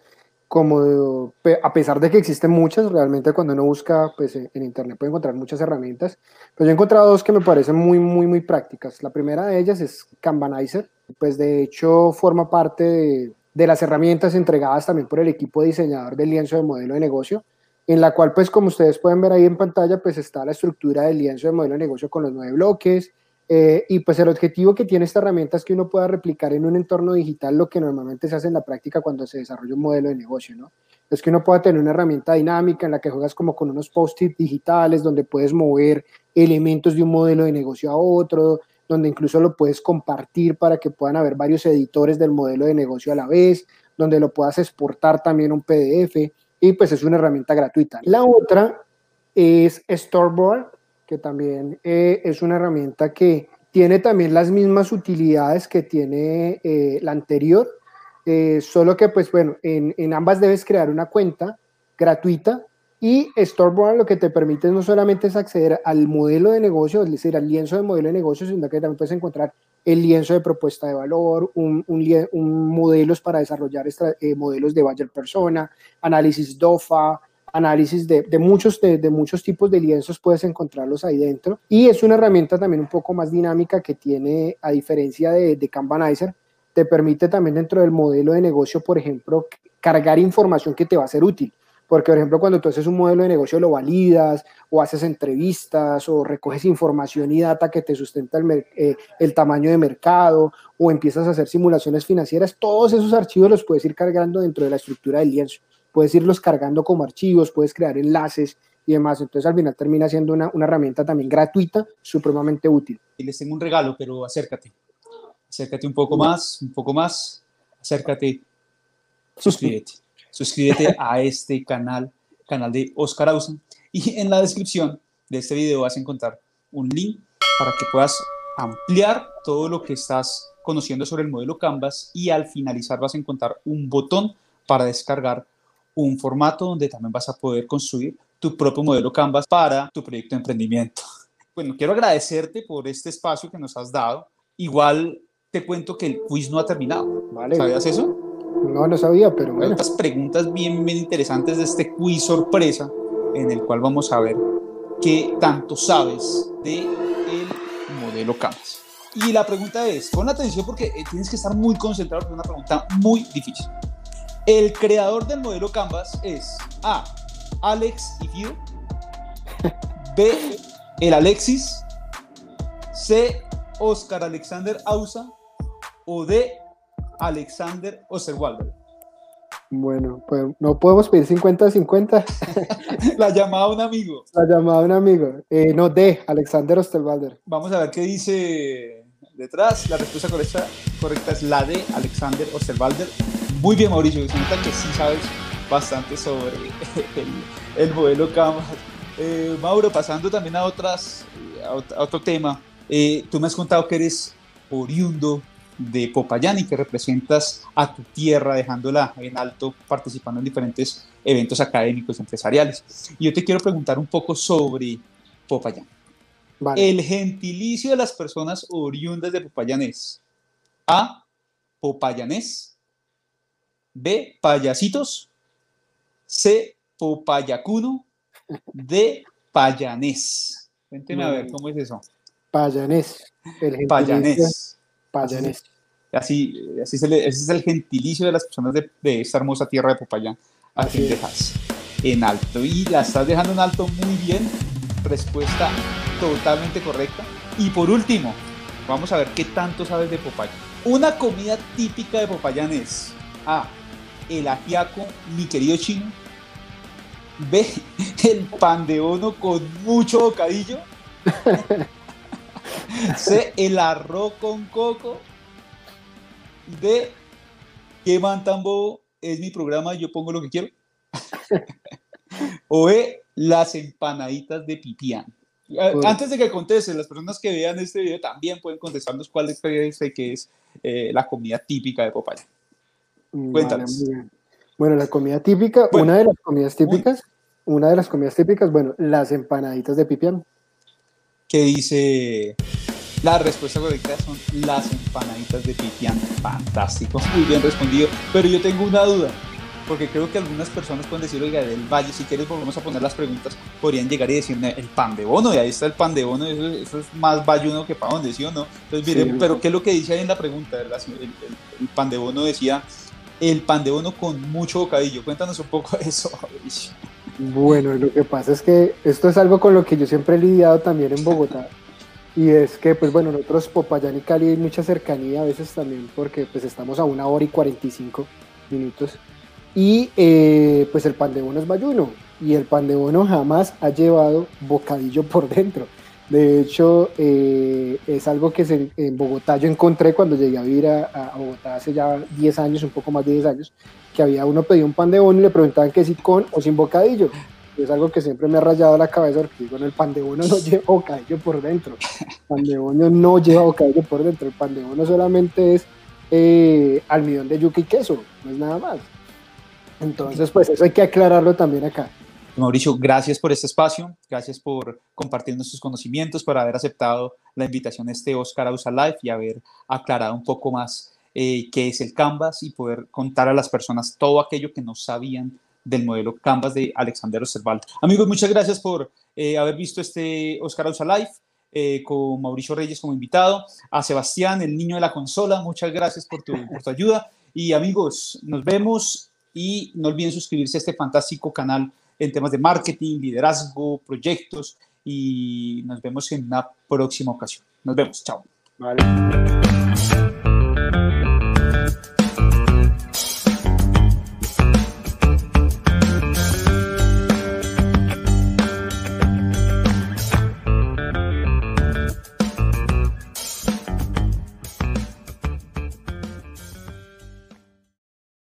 como 0.51 1.33
a 1.63 1.73
pesar 1.73 2.01
de 2.01 2.11
que 2.11 2.19
existen 2.19 2.51
muchas, 2.51 2.91
realmente 2.91 3.33
cuando 3.33 3.53
uno 3.53 3.63
busca 3.63 4.13
pues, 4.17 4.35
en 4.35 4.65
internet 4.65 4.99
puede 4.99 5.11
encontrar 5.11 5.33
muchas 5.33 5.61
herramientas, 5.61 6.19
pero 6.57 6.67
yo 6.67 6.71
he 6.71 6.75
encontrado 6.75 7.09
dos 7.09 7.23
que 7.23 7.31
me 7.31 7.41
parecen 7.41 7.77
muy, 7.77 8.01
muy, 8.01 8.27
muy 8.27 8.41
prácticas. 8.41 9.01
La 9.05 9.11
primera 9.11 9.47
de 9.47 9.61
ellas 9.61 9.81
es 9.81 10.09
Kanbanizer, 10.21 10.91
pues 11.21 11.39
de 11.39 11.63
hecho 11.63 12.11
forma 12.11 12.51
parte 12.51 12.83
de, 12.83 13.33
de 13.55 13.67
las 13.69 13.81
herramientas 13.81 14.35
entregadas 14.35 14.87
también 14.87 15.07
por 15.07 15.21
el 15.21 15.29
equipo 15.29 15.63
diseñador 15.63 16.17
del 16.17 16.31
lienzo 16.31 16.57
de 16.57 16.65
modelo 16.65 16.95
de 16.95 17.01
negocio, 17.01 17.45
en 17.87 18.01
la 18.01 18.13
cual 18.13 18.33
pues 18.33 18.51
como 18.51 18.67
ustedes 18.67 18.99
pueden 18.99 19.21
ver 19.21 19.31
ahí 19.31 19.45
en 19.45 19.57
pantalla 19.57 20.03
pues 20.03 20.19
está 20.19 20.45
la 20.45 20.51
estructura 20.51 21.03
del 21.03 21.19
lienzo 21.19 21.47
de 21.47 21.53
modelo 21.53 21.75
de 21.75 21.79
negocio 21.79 22.11
con 22.11 22.25
los 22.25 22.33
nueve 22.33 22.55
bloques, 22.55 23.13
eh, 23.53 23.85
y 23.89 23.99
pues 23.99 24.17
el 24.21 24.29
objetivo 24.29 24.77
que 24.77 24.85
tiene 24.85 25.07
esta 25.07 25.19
herramienta 25.19 25.57
es 25.57 25.65
que 25.65 25.73
uno 25.73 25.91
pueda 25.91 26.07
replicar 26.07 26.53
en 26.53 26.65
un 26.65 26.77
entorno 26.77 27.15
digital 27.15 27.59
lo 27.59 27.69
que 27.69 27.81
normalmente 27.81 28.29
se 28.29 28.37
hace 28.37 28.47
en 28.47 28.55
la 28.55 28.65
práctica 28.65 29.01
cuando 29.01 29.27
se 29.27 29.39
desarrolla 29.39 29.75
un 29.75 29.81
modelo 29.81 30.09
de 30.09 30.15
negocio, 30.15 30.55
¿no? 30.55 30.71
Es 31.11 31.21
que 31.21 31.31
uno 31.31 31.43
pueda 31.43 31.61
tener 31.61 31.81
una 31.81 31.91
herramienta 31.91 32.35
dinámica 32.35 32.87
en 32.87 32.93
la 32.93 33.01
que 33.01 33.11
juegas 33.11 33.35
como 33.35 33.57
con 33.57 33.69
unos 33.69 33.91
post-it 33.91 34.37
digitales 34.37 35.03
donde 35.03 35.25
puedes 35.25 35.53
mover 35.53 36.05
elementos 36.33 36.95
de 36.95 37.03
un 37.03 37.11
modelo 37.11 37.43
de 37.43 37.51
negocio 37.51 37.91
a 37.91 37.97
otro, 37.97 38.61
donde 38.89 39.09
incluso 39.09 39.41
lo 39.41 39.57
puedes 39.57 39.81
compartir 39.81 40.57
para 40.57 40.77
que 40.77 40.93
puedan 40.93 41.17
haber 41.17 41.35
varios 41.35 41.67
editores 41.67 42.21
del 42.21 42.31
modelo 42.31 42.67
de 42.67 42.75
negocio 42.75 43.13
a 43.13 43.17
la 43.17 43.27
vez, 43.27 43.67
donde 43.99 44.21
lo 44.21 44.33
puedas 44.33 44.59
exportar 44.59 45.25
también 45.25 45.51
un 45.51 45.63
PDF 45.63 46.15
y 46.61 46.73
pues 46.75 46.93
es 46.93 47.03
una 47.03 47.17
herramienta 47.17 47.55
gratuita. 47.55 47.99
La 48.05 48.23
otra 48.23 48.81
es 49.35 49.83
Storyboard, 49.91 50.71
que 51.11 51.19
también 51.19 51.77
eh, 51.83 52.23
es 52.25 52.41
una 52.41 52.55
herramienta 52.55 53.13
que 53.13 53.49
tiene 53.73 53.99
también 53.99 54.33
las 54.33 54.49
mismas 54.53 54.93
utilidades 54.93 55.67
que 55.67 55.83
tiene 55.83 56.61
eh, 56.63 57.01
la 57.03 57.11
anterior, 57.11 57.69
eh, 58.25 58.61
solo 58.61 58.97
que 58.97 59.09
pues 59.09 59.33
bueno, 59.33 59.57
en, 59.61 59.93
en, 59.99 60.15
ambas 60.15 60.41
debes 60.41 60.65
crear 60.65 60.89
una 60.89 61.07
cuenta 61.07 61.59
gratuita 61.99 62.65
y 63.01 63.29
Storyboard 63.37 63.97
lo 63.97 64.07
que 64.07 64.19
te 64.19 64.31
permite 64.31 64.71
no 64.71 64.85
solamente 64.85 65.27
es 65.27 65.35
acceder 65.35 65.81
al 65.85 66.07
modelo 66.07 66.53
de 66.53 66.61
negocio, 66.61 67.03
es 67.03 67.11
decir, 67.11 67.37
al 67.37 67.49
lienzo 67.49 67.75
de 67.75 67.83
modelo 67.83 68.07
de 68.07 68.13
negocio, 68.13 68.47
sino 68.47 68.69
que 68.69 68.81
también 68.81 68.97
puedes 68.97 69.11
encontrar 69.11 69.53
el 69.85 70.03
lienzo 70.03 70.35
de 70.35 70.41
propuesta 70.41 70.87
de 70.87 70.95
valor, 70.95 71.51
un, 71.55 71.85
un, 71.89 72.69
modelos 72.69 73.21
para 73.21 73.41
desarrollar 73.41 73.87
modelos 74.37 74.75
de 74.75 74.83
Bayer 74.85 75.09
Persona, 75.09 75.69
análisis 76.03 76.57
DOFA, 76.57 77.21
análisis 77.53 78.07
de, 78.07 78.39
muchos, 78.39 78.81
de, 78.81 79.11
muchos 79.11 79.43
tipos 79.43 79.71
de 79.71 79.81
lienzos, 79.81 80.19
puedes 80.19 80.45
encontrarlos 80.45 81.05
ahí 81.05 81.19
dentro. 81.19 81.61
Y 81.69 81.89
es 81.89 82.03
una 82.03 82.15
herramienta 82.15 82.59
también 82.59 82.81
un 82.81 82.89
poco 82.89 83.15
más 83.15 83.31
dinámica 83.31 83.81
que 83.81 83.95
tiene, 83.95 84.57
a 84.61 84.71
diferencia 84.71 85.33
de, 85.33 85.57
de 85.57 85.69
Kanbanizer, 85.69 86.35
te 86.73 86.85
permite 86.85 87.29
también 87.29 87.55
dentro 87.55 87.81
del 87.81 87.91
modelo 87.91 88.33
de 88.33 88.41
negocio, 88.41 88.81
por 88.81 88.99
ejemplo, 88.99 89.47
cargar 89.81 90.19
información 90.19 90.75
que 90.75 90.87
te 90.87 90.97
va 90.97 91.05
a 91.05 91.09
ser 91.09 91.25
útil. 91.25 91.53
Porque, 91.91 92.13
por 92.13 92.19
ejemplo, 92.19 92.39
cuando 92.39 92.61
tú 92.61 92.69
haces 92.69 92.87
un 92.87 92.97
modelo 92.97 93.25
de 93.25 93.31
negocio, 93.31 93.59
lo 93.59 93.71
validas 93.71 94.45
o 94.69 94.81
haces 94.81 95.03
entrevistas 95.03 96.09
o 96.09 96.23
recoges 96.23 96.65
información 96.65 97.33
y 97.33 97.41
data 97.41 97.69
que 97.69 97.83
te 97.83 97.97
sustenta 97.97 98.39
el, 98.39 98.65
eh, 98.77 98.95
el, 99.19 99.35
tamaño 99.35 99.69
de 99.69 99.77
mercado 99.77 100.53
o 100.79 100.93
empiezas 100.93 101.27
a 101.27 101.31
hacer 101.31 101.49
simulaciones 101.49 102.07
financieras, 102.07 102.55
todos 102.57 102.93
esos 102.93 103.13
archivos 103.13 103.51
los 103.51 103.65
puedes 103.65 103.85
ir 103.85 103.97
cargando 103.97 104.41
dentro 104.41 104.63
de 104.63 104.71
la 104.71 104.77
estructura 104.77 105.19
del 105.19 105.33
lienzo 105.33 105.61
puedes 105.93 106.15
irlos 106.15 106.41
cargando 106.41 106.85
como 106.85 107.05
archivos, 107.05 107.51
puedes 107.51 107.75
crear 107.75 107.97
enlaces 107.99 108.57
y 108.87 108.93
demás. 108.93 109.21
Entonces 109.21 109.47
al 109.47 109.55
final 109.55 109.75
termina 109.77 110.09
siendo 110.09 110.33
una, 110.33 110.51
una 110.53 110.65
herramienta 110.65 111.05
también 111.05 111.29
gratuita, 111.29 111.87
supremamente 112.03 112.69
útil. 112.69 113.01
Y 113.17 113.25
les 113.25 113.39
tengo 113.39 113.55
un 113.55 113.61
regalo, 113.61 113.97
pero 113.99 114.25
acércate. 114.25 114.73
Acércate 115.49 115.87
un 115.87 115.95
poco 115.95 116.17
más, 116.17 116.63
un 116.63 116.73
poco 116.73 116.95
más. 116.95 117.43
Acércate. 117.81 118.41
Suscríbete. 119.37 119.93
Suscríbete 120.31 120.95
a 120.99 121.21
este 121.21 121.65
canal, 121.65 122.13
canal 122.47 122.71
de 122.71 122.93
Oscar 122.95 123.31
Ausen. 123.31 123.61
Y 123.93 124.19
en 124.19 124.31
la 124.31 124.41
descripción 124.41 125.01
de 125.29 125.39
este 125.39 125.55
video 125.55 125.81
vas 125.81 125.97
a 125.97 126.01
encontrar 126.01 126.39
un 126.71 126.89
link 126.89 127.21
para 127.59 127.73
que 127.73 127.87
puedas 127.91 128.17
ampliar 128.57 129.27
todo 129.45 129.69
lo 129.69 129.83
que 129.83 129.95
estás 129.95 130.51
conociendo 130.63 131.05
sobre 131.05 131.23
el 131.23 131.31
modelo 131.31 131.59
Canvas 131.59 132.11
y 132.15 132.31
al 132.31 132.47
finalizar 132.47 133.01
vas 133.01 133.15
a 133.15 133.19
encontrar 133.19 133.57
un 133.65 133.89
botón 133.89 134.35
para 134.67 134.85
descargar 134.85 135.47
un 135.95 136.19
formato 136.19 136.67
donde 136.67 136.89
también 136.89 137.13
vas 137.13 137.29
a 137.29 137.35
poder 137.35 137.67
construir 137.67 138.17
tu 138.39 138.57
propio 138.57 138.83
modelo 138.83 139.13
Canvas 139.13 139.45
para 139.49 139.91
tu 139.93 140.03
proyecto 140.03 140.35
de 140.35 140.39
emprendimiento. 140.39 141.03
Bueno, 141.53 141.75
quiero 141.77 141.93
agradecerte 141.93 142.63
por 142.63 142.87
este 142.87 143.11
espacio 143.11 143.51
que 143.51 143.59
nos 143.59 143.77
has 143.77 143.91
dado. 143.91 144.27
Igual 144.57 145.21
te 145.51 145.67
cuento 145.67 145.99
que 145.99 146.07
el 146.07 146.21
quiz 146.27 146.49
no 146.49 146.59
ha 146.59 146.65
terminado. 146.65 147.25
Vale. 147.33 147.57
¿Sabías 147.57 147.85
eso? 147.85 148.17
No, 148.65 148.87
no 148.87 148.97
sabía, 148.97 149.35
pero 149.35 149.53
bueno. 149.53 149.77
Hay 149.79 149.97
preguntas 149.99 150.51
bien, 150.53 150.83
bien 150.85 150.99
interesantes 150.99 151.59
de 151.59 151.65
este 151.65 151.93
quiz 151.95 152.25
sorpresa 152.25 152.91
en 153.35 153.51
el 153.51 153.63
cual 153.63 153.81
vamos 153.81 154.13
a 154.13 154.21
ver 154.21 154.37
qué 155.03 155.37
tanto 155.41 155.77
sabes 155.77 156.51
de 156.63 156.79
el 156.79 158.01
modelo 158.01 158.39
Canvas. 158.39 158.81
Y 159.15 159.33
la 159.33 159.45
pregunta 159.45 159.87
es, 159.89 160.09
pon 160.11 160.29
atención 160.29 160.65
porque 160.65 160.87
eh, 160.87 161.05
tienes 161.11 161.29
que 161.29 161.37
estar 161.37 161.55
muy 161.55 161.75
concentrado, 161.75 162.27
es 162.27 162.33
una 162.33 162.43
pregunta 162.43 162.87
muy 163.01 163.25
difícil. 163.35 163.67
El 164.53 164.73
creador 164.73 165.29
del 165.29 165.43
modelo 165.43 165.71
Canvas 165.71 166.21
es 166.25 166.59
A. 166.83 167.05
Alex 167.63 168.17
y 168.21 168.27
Fido. 168.27 168.57
B. 170.17 170.57
El 171.01 171.15
Alexis. 171.15 171.85
C. 172.93 173.43
Oscar 173.79 174.25
Alexander 174.25 174.77
Ausa 174.87 175.31
o 176.05 176.27
D. 176.27 176.51
Alexander 177.21 178.05
Osterwalder? 178.09 178.73
Bueno, 179.71 180.25
pues 180.27 180.47
no 180.59 180.81
podemos 180.81 181.09
pedir 181.09 181.29
50-50. 181.29 182.25
La 183.19 183.31
llamada 183.31 183.67
a 183.67 183.69
un 183.69 183.81
amigo. 183.81 184.25
La 184.33 184.47
llamada 184.47 184.81
a 184.81 184.83
un 184.83 184.91
amigo. 184.91 185.33
Eh, 185.49 185.73
no, 185.73 185.89
D. 185.89 186.25
Alexander 186.27 186.77
Osterwalder. 186.77 187.41
Vamos 187.47 187.71
a 187.71 187.79
ver 187.79 187.93
qué 187.93 188.01
dice 188.01 189.07
detrás. 189.37 189.89
La 189.89 189.97
respuesta 189.97 190.29
correcta, 190.29 190.67
correcta 191.01 191.31
es 191.31 191.45
la 191.45 191.63
de 191.63 191.85
Alexander 191.95 192.49
Osterwalder. 192.53 193.07
Muy 193.61 193.77
bien, 193.77 193.91
Mauricio. 193.91 194.27
Se 194.27 194.39
nota 194.39 194.57
que 194.63 194.73
sí 194.73 194.89
sabes 194.97 195.21
bastante 195.69 196.17
sobre 196.17 196.57
el, 197.17 197.29
el 197.77 197.95
modelo 197.95 198.33
Canvas. 198.33 198.65
Eh, 199.19 199.55
Mauro, 199.61 199.93
pasando 199.93 200.31
también 200.31 200.57
a, 200.57 200.65
otras, 200.65 201.27
a, 201.63 202.03
otro 202.03 202.23
tema. 202.23 202.59
Eh, 202.89 203.23
tú 203.31 203.39
me 203.39 203.47
has 203.47 203.55
contado 203.55 203.87
que 203.87 203.97
eres 203.97 204.35
oriundo 204.71 205.43
de 205.77 206.09
Popayán 206.09 206.59
y 206.59 206.65
que 206.65 206.75
representas 206.75 207.63
a 207.75 207.95
tu 207.95 208.03
tierra 208.03 208.55
dejándola 208.55 209.13
en 209.19 209.37
alto 209.37 209.75
participando 209.87 210.41
en 210.41 210.45
diferentes 210.47 211.07
eventos 211.23 211.61
académicos, 211.61 212.19
empresariales. 212.19 212.83
Y 213.19 213.27
yo 213.27 213.33
te 213.33 213.45
quiero 213.45 213.61
preguntar 213.61 213.99
un 213.99 214.07
poco 214.07 214.35
sobre 214.35 214.99
Popayán. 215.47 215.87
El 216.77 217.03
gentilicio 217.03 217.91
de 217.91 217.97
las 217.97 218.13
personas 218.13 218.67
oriundas 218.71 219.33
de 219.33 219.43
Popayán 219.43 219.83
es 219.83 220.19
A. 220.87 221.27
Popayanés 221.79 222.70
B. 223.95 224.39
Payasitos 224.41 225.29
C. 226.27 226.77
Popayacuno 226.99 228.05
D. 228.73 229.25
Payanés. 229.53 230.71
Cuénteme 230.89 231.25
a 231.25 231.31
ver, 231.31 231.51
¿cómo 231.51 231.69
es 231.69 231.77
eso? 231.77 232.01
Payanés. 232.51 233.33
El 233.61 233.87
Payanés. 233.87 234.79
Payanés. 235.11 235.65
Así, 236.13 236.55
así 236.83 236.97
ese 236.97 237.29
es 237.29 237.49
el 237.49 237.63
gentilicio 237.63 238.27
de 238.27 238.33
las 238.33 238.45
personas 238.45 238.75
de, 238.75 239.21
esta 239.21 239.39
hermosa 239.39 239.67
tierra 239.67 239.91
de 239.91 239.99
Popayán, 239.99 240.37
aquí 240.75 240.99
en 240.99 241.09
Texas, 241.09 241.55
en 242.03 242.25
alto. 242.25 242.65
Y 242.65 242.85
la 242.87 243.03
estás 243.03 243.27
dejando 243.27 243.53
en 243.53 243.61
alto 243.61 243.87
muy 243.87 244.17
bien. 244.17 244.49
Respuesta 245.05 245.71
totalmente 246.19 246.81
correcta. 246.81 247.25
Y 247.59 247.71
por 247.71 247.91
último, 247.91 248.35
vamos 248.89 249.13
a 249.13 249.19
ver 249.19 249.29
qué 249.35 249.45
tanto 249.45 249.85
sabes 249.85 250.11
de 250.11 250.19
Popayán. 250.19 250.55
Una 250.85 251.17
comida 251.17 251.57
típica 251.77 252.21
de 252.21 252.27
Popayán 252.27 252.73
es 252.73 253.13
A. 253.47 253.69
El 254.31 254.47
ajiaco, 254.47 255.05
mi 255.37 255.47
querido 255.47 255.77
chino. 255.77 256.11
B. 257.51 257.67
El 258.23 258.45
pan 258.47 258.87
de 258.87 259.01
ono 259.01 259.35
con 259.35 259.61
mucho 259.83 260.21
bocadillo. 260.21 260.79
C. 263.17 263.53
El 263.57 263.79
arroz 263.79 264.35
con 264.41 264.67
coco. 264.67 265.19
D. 266.81 267.11
¿Qué 268.05 268.21
man 268.21 268.45
tan 268.45 268.63
bobo? 268.63 269.01
Es 269.21 269.41
mi 269.41 269.51
programa, 269.51 269.95
yo 269.95 270.13
pongo 270.13 270.31
lo 270.31 270.41
que 270.41 270.49
quiero. 270.49 270.69
o 272.69 272.89
E. 272.89 273.23
Las 273.35 273.75
empanaditas 273.75 274.65
de 274.65 274.77
pipián. 274.77 275.27
Antes 276.05 276.31
de 276.31 276.39
que 276.39 276.51
conteste, 276.51 276.95
las 276.95 277.07
personas 277.07 277.39
que 277.39 277.51
vean 277.51 277.79
este 277.79 278.01
video 278.01 278.21
también 278.21 278.61
pueden 278.61 278.79
contestarnos 278.79 279.29
cuál 279.29 279.51
es 279.51 279.61
que 279.61 280.33
es 280.33 280.51
eh, 280.83 281.11
la 281.13 281.27
comida 281.27 281.59
típica 281.59 282.05
de 282.05 282.13
Popaya. 282.13 282.45
Cuéntanos. 283.31 284.05
bueno, 284.77 284.97
la 284.97 285.07
comida 285.07 285.41
típica, 285.41 285.89
una 285.93 286.19
de 286.19 286.25
las 286.25 286.37
comidas 286.43 286.77
típicas, 286.77 287.23
una 287.65 287.89
de 287.91 287.97
las 287.97 288.09
comidas 288.09 288.35
típicas, 288.35 288.73
bueno, 288.73 288.95
las 288.99 289.33
empanaditas 289.33 289.97
de 289.97 290.05
pipián. 290.05 290.45
¿Qué 291.49 291.65
dice 291.65 292.57
la 293.23 293.37
respuesta 293.37 293.81
correcta 293.81 294.17
son 294.25 294.39
las 294.67 294.91
empanaditas 294.91 295.63
de 295.63 295.75
pipián. 295.75 296.19
Fantástico, 296.41 297.21
muy 297.35 297.45
bien 297.45 297.61
respondido. 297.61 298.09
Pero 298.33 298.49
yo 298.49 298.63
tengo 298.63 298.85
una 298.85 299.05
duda, 299.05 299.31
porque 299.87 300.09
creo 300.09 300.33
que 300.33 300.39
algunas 300.39 300.71
personas 300.71 301.07
pueden 301.07 301.25
decir, 301.25 301.43
oiga, 301.43 301.61
del 301.61 301.87
Valle, 301.87 302.15
si 302.15 302.25
quieres 302.25 302.49
volvemos 302.49 302.79
a 302.79 302.81
poner 302.81 303.03
las 303.03 303.13
preguntas, 303.13 303.59
podrían 303.79 304.09
llegar 304.09 304.31
y 304.31 304.37
decirme 304.37 304.71
el 304.71 304.87
pan 304.87 305.17
de 305.17 305.27
bono, 305.27 305.53
y 305.53 305.59
ahí 305.59 305.69
está 305.69 305.85
el 305.85 305.93
pan 305.93 306.15
de 306.15 306.25
bono, 306.25 306.47
eso, 306.47 306.99
es 306.99 307.07
más 307.13 307.45
bayuno 307.45 307.85
que 307.85 307.95
para 307.95 308.15
dónde, 308.15 308.33
¿sí 308.33 308.43
o 308.43 308.53
no? 308.53 308.67
Entonces, 308.85 309.15
mire, 309.15 309.35
pero 309.39 309.61
¿qué 309.61 309.69
es 309.69 309.73
lo 309.73 309.83
que 309.83 309.91
dice 309.91 310.15
ahí 310.15 310.21
en 310.21 310.29
la 310.29 310.39
pregunta? 310.39 310.81
El, 310.81 310.91
el, 310.91 311.89
pan 311.95 312.09
de 312.09 312.17
bono 312.17 312.45
decía, 312.45 312.83
el 313.41 313.63
pan 313.63 313.83
de 313.83 313.91
bono 313.91 314.13
con 314.13 314.41
mucho 314.51 314.81
bocadillo. 314.81 315.25
Cuéntanos 315.25 315.59
un 315.59 315.67
poco 315.67 315.97
de 315.97 316.09
eso, 316.09 316.31
Bueno, 317.39 317.95
lo 317.95 318.13
que 318.13 318.25
pasa 318.25 318.53
es 318.53 318.63
que 318.63 318.95
esto 319.05 319.29
es 319.29 319.37
algo 319.37 319.59
con 319.59 319.75
lo 319.75 319.85
que 319.85 319.97
yo 319.97 320.07
siempre 320.07 320.37
he 320.37 320.39
lidiado 320.39 320.79
también 320.81 321.17
en 321.17 321.25
Bogotá. 321.25 321.69
Y 322.37 322.49
es 322.51 322.79
que, 322.79 322.95
pues 322.95 323.13
bueno, 323.13 323.33
nosotros 323.33 323.67
Popayán 323.69 324.17
y 324.17 324.21
Cali 324.21 324.49
hay 324.49 324.57
mucha 324.57 324.83
cercanía 324.83 325.43
a 325.43 325.45
veces 325.45 325.71
también 325.71 326.09
porque 326.15 326.47
pues 326.47 326.65
estamos 326.65 326.99
a 326.99 327.05
una 327.05 327.27
hora 327.27 327.45
y 327.45 327.49
45 327.49 328.27
minutos. 328.71 329.13
Y 329.75 330.11
eh, 330.17 330.89
pues 330.93 331.07
el 331.07 331.15
pan 331.15 331.35
de 331.35 331.43
bono 331.43 331.61
es 331.61 331.67
bayuno 331.67 332.11
y 332.41 332.55
el 332.55 332.65
pan 332.65 332.89
de 332.89 332.95
bono 332.95 333.27
jamás 333.27 333.75
ha 333.81 333.91
llevado 333.91 334.47
bocadillo 334.61 335.23
por 335.23 335.49
dentro. 335.49 335.87
De 336.31 336.61
hecho, 336.61 337.11
eh, 337.19 337.99
es 338.07 338.29
algo 338.29 338.53
que 338.53 338.91
en 338.97 339.17
Bogotá 339.17 339.57
yo 339.57 339.69
encontré 339.69 340.15
cuando 340.15 340.37
llegué 340.37 340.59
a 340.59 340.63
vivir 340.63 340.87
a, 340.87 341.35
Bogotá 341.37 341.75
hace 341.75 341.93
ya 341.93 342.23
10 342.39 342.59
años, 342.61 342.83
un 342.85 342.91
poco 342.91 343.11
más 343.11 343.27
de 343.27 343.33
10 343.33 343.47
años, 343.47 343.73
que 344.15 344.23
había 344.23 344.47
uno 344.47 344.63
pedido 344.63 344.87
un 344.87 344.93
pan 344.93 345.11
de 345.11 345.19
bono 345.19 345.41
y 345.41 345.43
le 345.43 345.51
preguntaban 345.51 345.91
que 345.91 346.05
si 346.05 346.15
con 346.15 346.47
o 346.53 346.61
sin 346.61 346.77
bocadillo 346.77 347.31
es 347.77 347.91
algo 347.91 348.11
que 348.11 348.21
siempre 348.21 348.47
me 348.47 348.59
ha 348.59 348.61
rayado 348.61 348.97
la 348.97 349.09
cabeza 349.09 349.41
porque 349.41 349.65
digo, 349.65 349.77
el 349.77 349.93
pan 349.93 350.15
de 350.15 350.23
bono 350.23 350.47
no 350.47 350.59
lleva 350.65 350.85
bocadillo 350.87 351.39
por 351.39 351.61
dentro. 351.61 351.97
El 352.21 352.37
pan 352.47 352.65
de 352.65 352.79
bono 352.79 353.11
no 353.11 353.39
lleva 353.39 353.63
bocadillo 353.63 354.03
por 354.03 354.23
dentro. 354.23 354.47
El 354.47 354.55
pan 354.55 354.75
de 354.75 354.85
bono 354.85 355.05
solamente 355.05 355.75
es 355.75 355.85
eh, 356.31 357.03
almidón 357.09 357.49
de 357.49 357.59
yuca 357.59 357.81
y 357.81 357.85
queso, 357.85 358.23
no 358.45 358.51
es 358.51 358.57
nada 358.57 358.79
más. 358.79 358.99
Entonces, 360.01 360.51
pues 360.51 360.69
eso 360.69 360.85
hay 360.85 360.91
que 360.91 361.03
aclararlo 361.03 361.55
también 361.55 361.85
acá. 361.85 362.09
Mauricio, 362.57 362.97
gracias 362.97 363.39
por 363.39 363.53
este 363.53 363.67
espacio, 363.67 364.17
gracias 364.29 364.59
por 364.59 365.01
compartirnos 365.15 365.71
sus 365.71 365.81
conocimientos, 365.81 366.43
por 366.43 366.59
haber 366.59 366.75
aceptado 366.75 367.35
la 367.55 367.65
invitación 367.65 368.09
a 368.09 368.13
este 368.13 368.35
Oscar 368.35 368.67
Ausa 368.67 368.91
Live 368.91 369.19
y 369.23 369.31
haber 369.31 369.63
aclarado 369.87 370.35
un 370.35 370.43
poco 370.43 370.73
más 370.73 371.13
eh, 371.35 371.71
qué 371.71 371.89
es 371.89 372.01
el 372.01 372.13
Canvas 372.13 372.63
y 372.63 372.71
poder 372.71 373.07
contar 373.11 373.49
a 373.49 373.55
las 373.55 373.69
personas 373.69 374.17
todo 374.19 374.41
aquello 374.41 374.73
que 374.73 374.83
no 374.83 374.95
sabían 374.95 375.59
del 375.85 376.05
modelo 376.05 376.35
Canvas 376.37 376.75
de 376.75 376.93
Alexander 376.95 377.43
Osterwald. 377.43 377.83
Amigos, 378.03 378.27
muchas 378.27 378.51
gracias 378.51 378.81
por 378.81 379.11
eh, 379.37 379.57
haber 379.57 379.77
visto 379.77 380.01
este 380.01 380.59
Oscar 380.61 380.89
Ausa 380.89 381.05
Live. 381.05 381.31
Eh, 381.73 382.03
con 382.03 382.43
Mauricio 382.43 382.75
Reyes 382.75 383.01
como 383.01 383.13
invitado, 383.13 383.65
a 383.93 384.03
Sebastián, 384.03 384.61
el 384.61 384.77
niño 384.77 384.97
de 384.97 385.03
la 385.03 385.13
consola, 385.13 385.63
muchas 385.63 385.93
gracias 385.93 386.27
por 386.27 386.43
tu, 386.43 386.53
por 386.67 386.83
tu 386.83 386.91
ayuda. 386.91 387.31
Y 387.55 387.73
amigos, 387.75 388.41
nos 388.43 388.65
vemos 388.65 389.31
y 389.55 389.93
no 389.95 390.09
olviden 390.09 390.33
suscribirse 390.33 390.79
a 390.79 390.81
este 390.81 390.95
fantástico 390.95 391.53
canal 391.53 391.93
en 392.21 392.31
temas 392.31 392.53
de 392.53 392.59
marketing, 392.59 393.19
liderazgo, 393.19 393.99
proyectos 394.07 394.77
y 395.05 395.83
nos 395.87 396.01
vemos 396.01 396.31
en 396.31 396.45
una 396.45 396.69
próxima 396.89 397.33
ocasión. 397.33 397.65
Nos 397.83 397.97
vemos, 397.97 398.23
chao. 398.23 398.45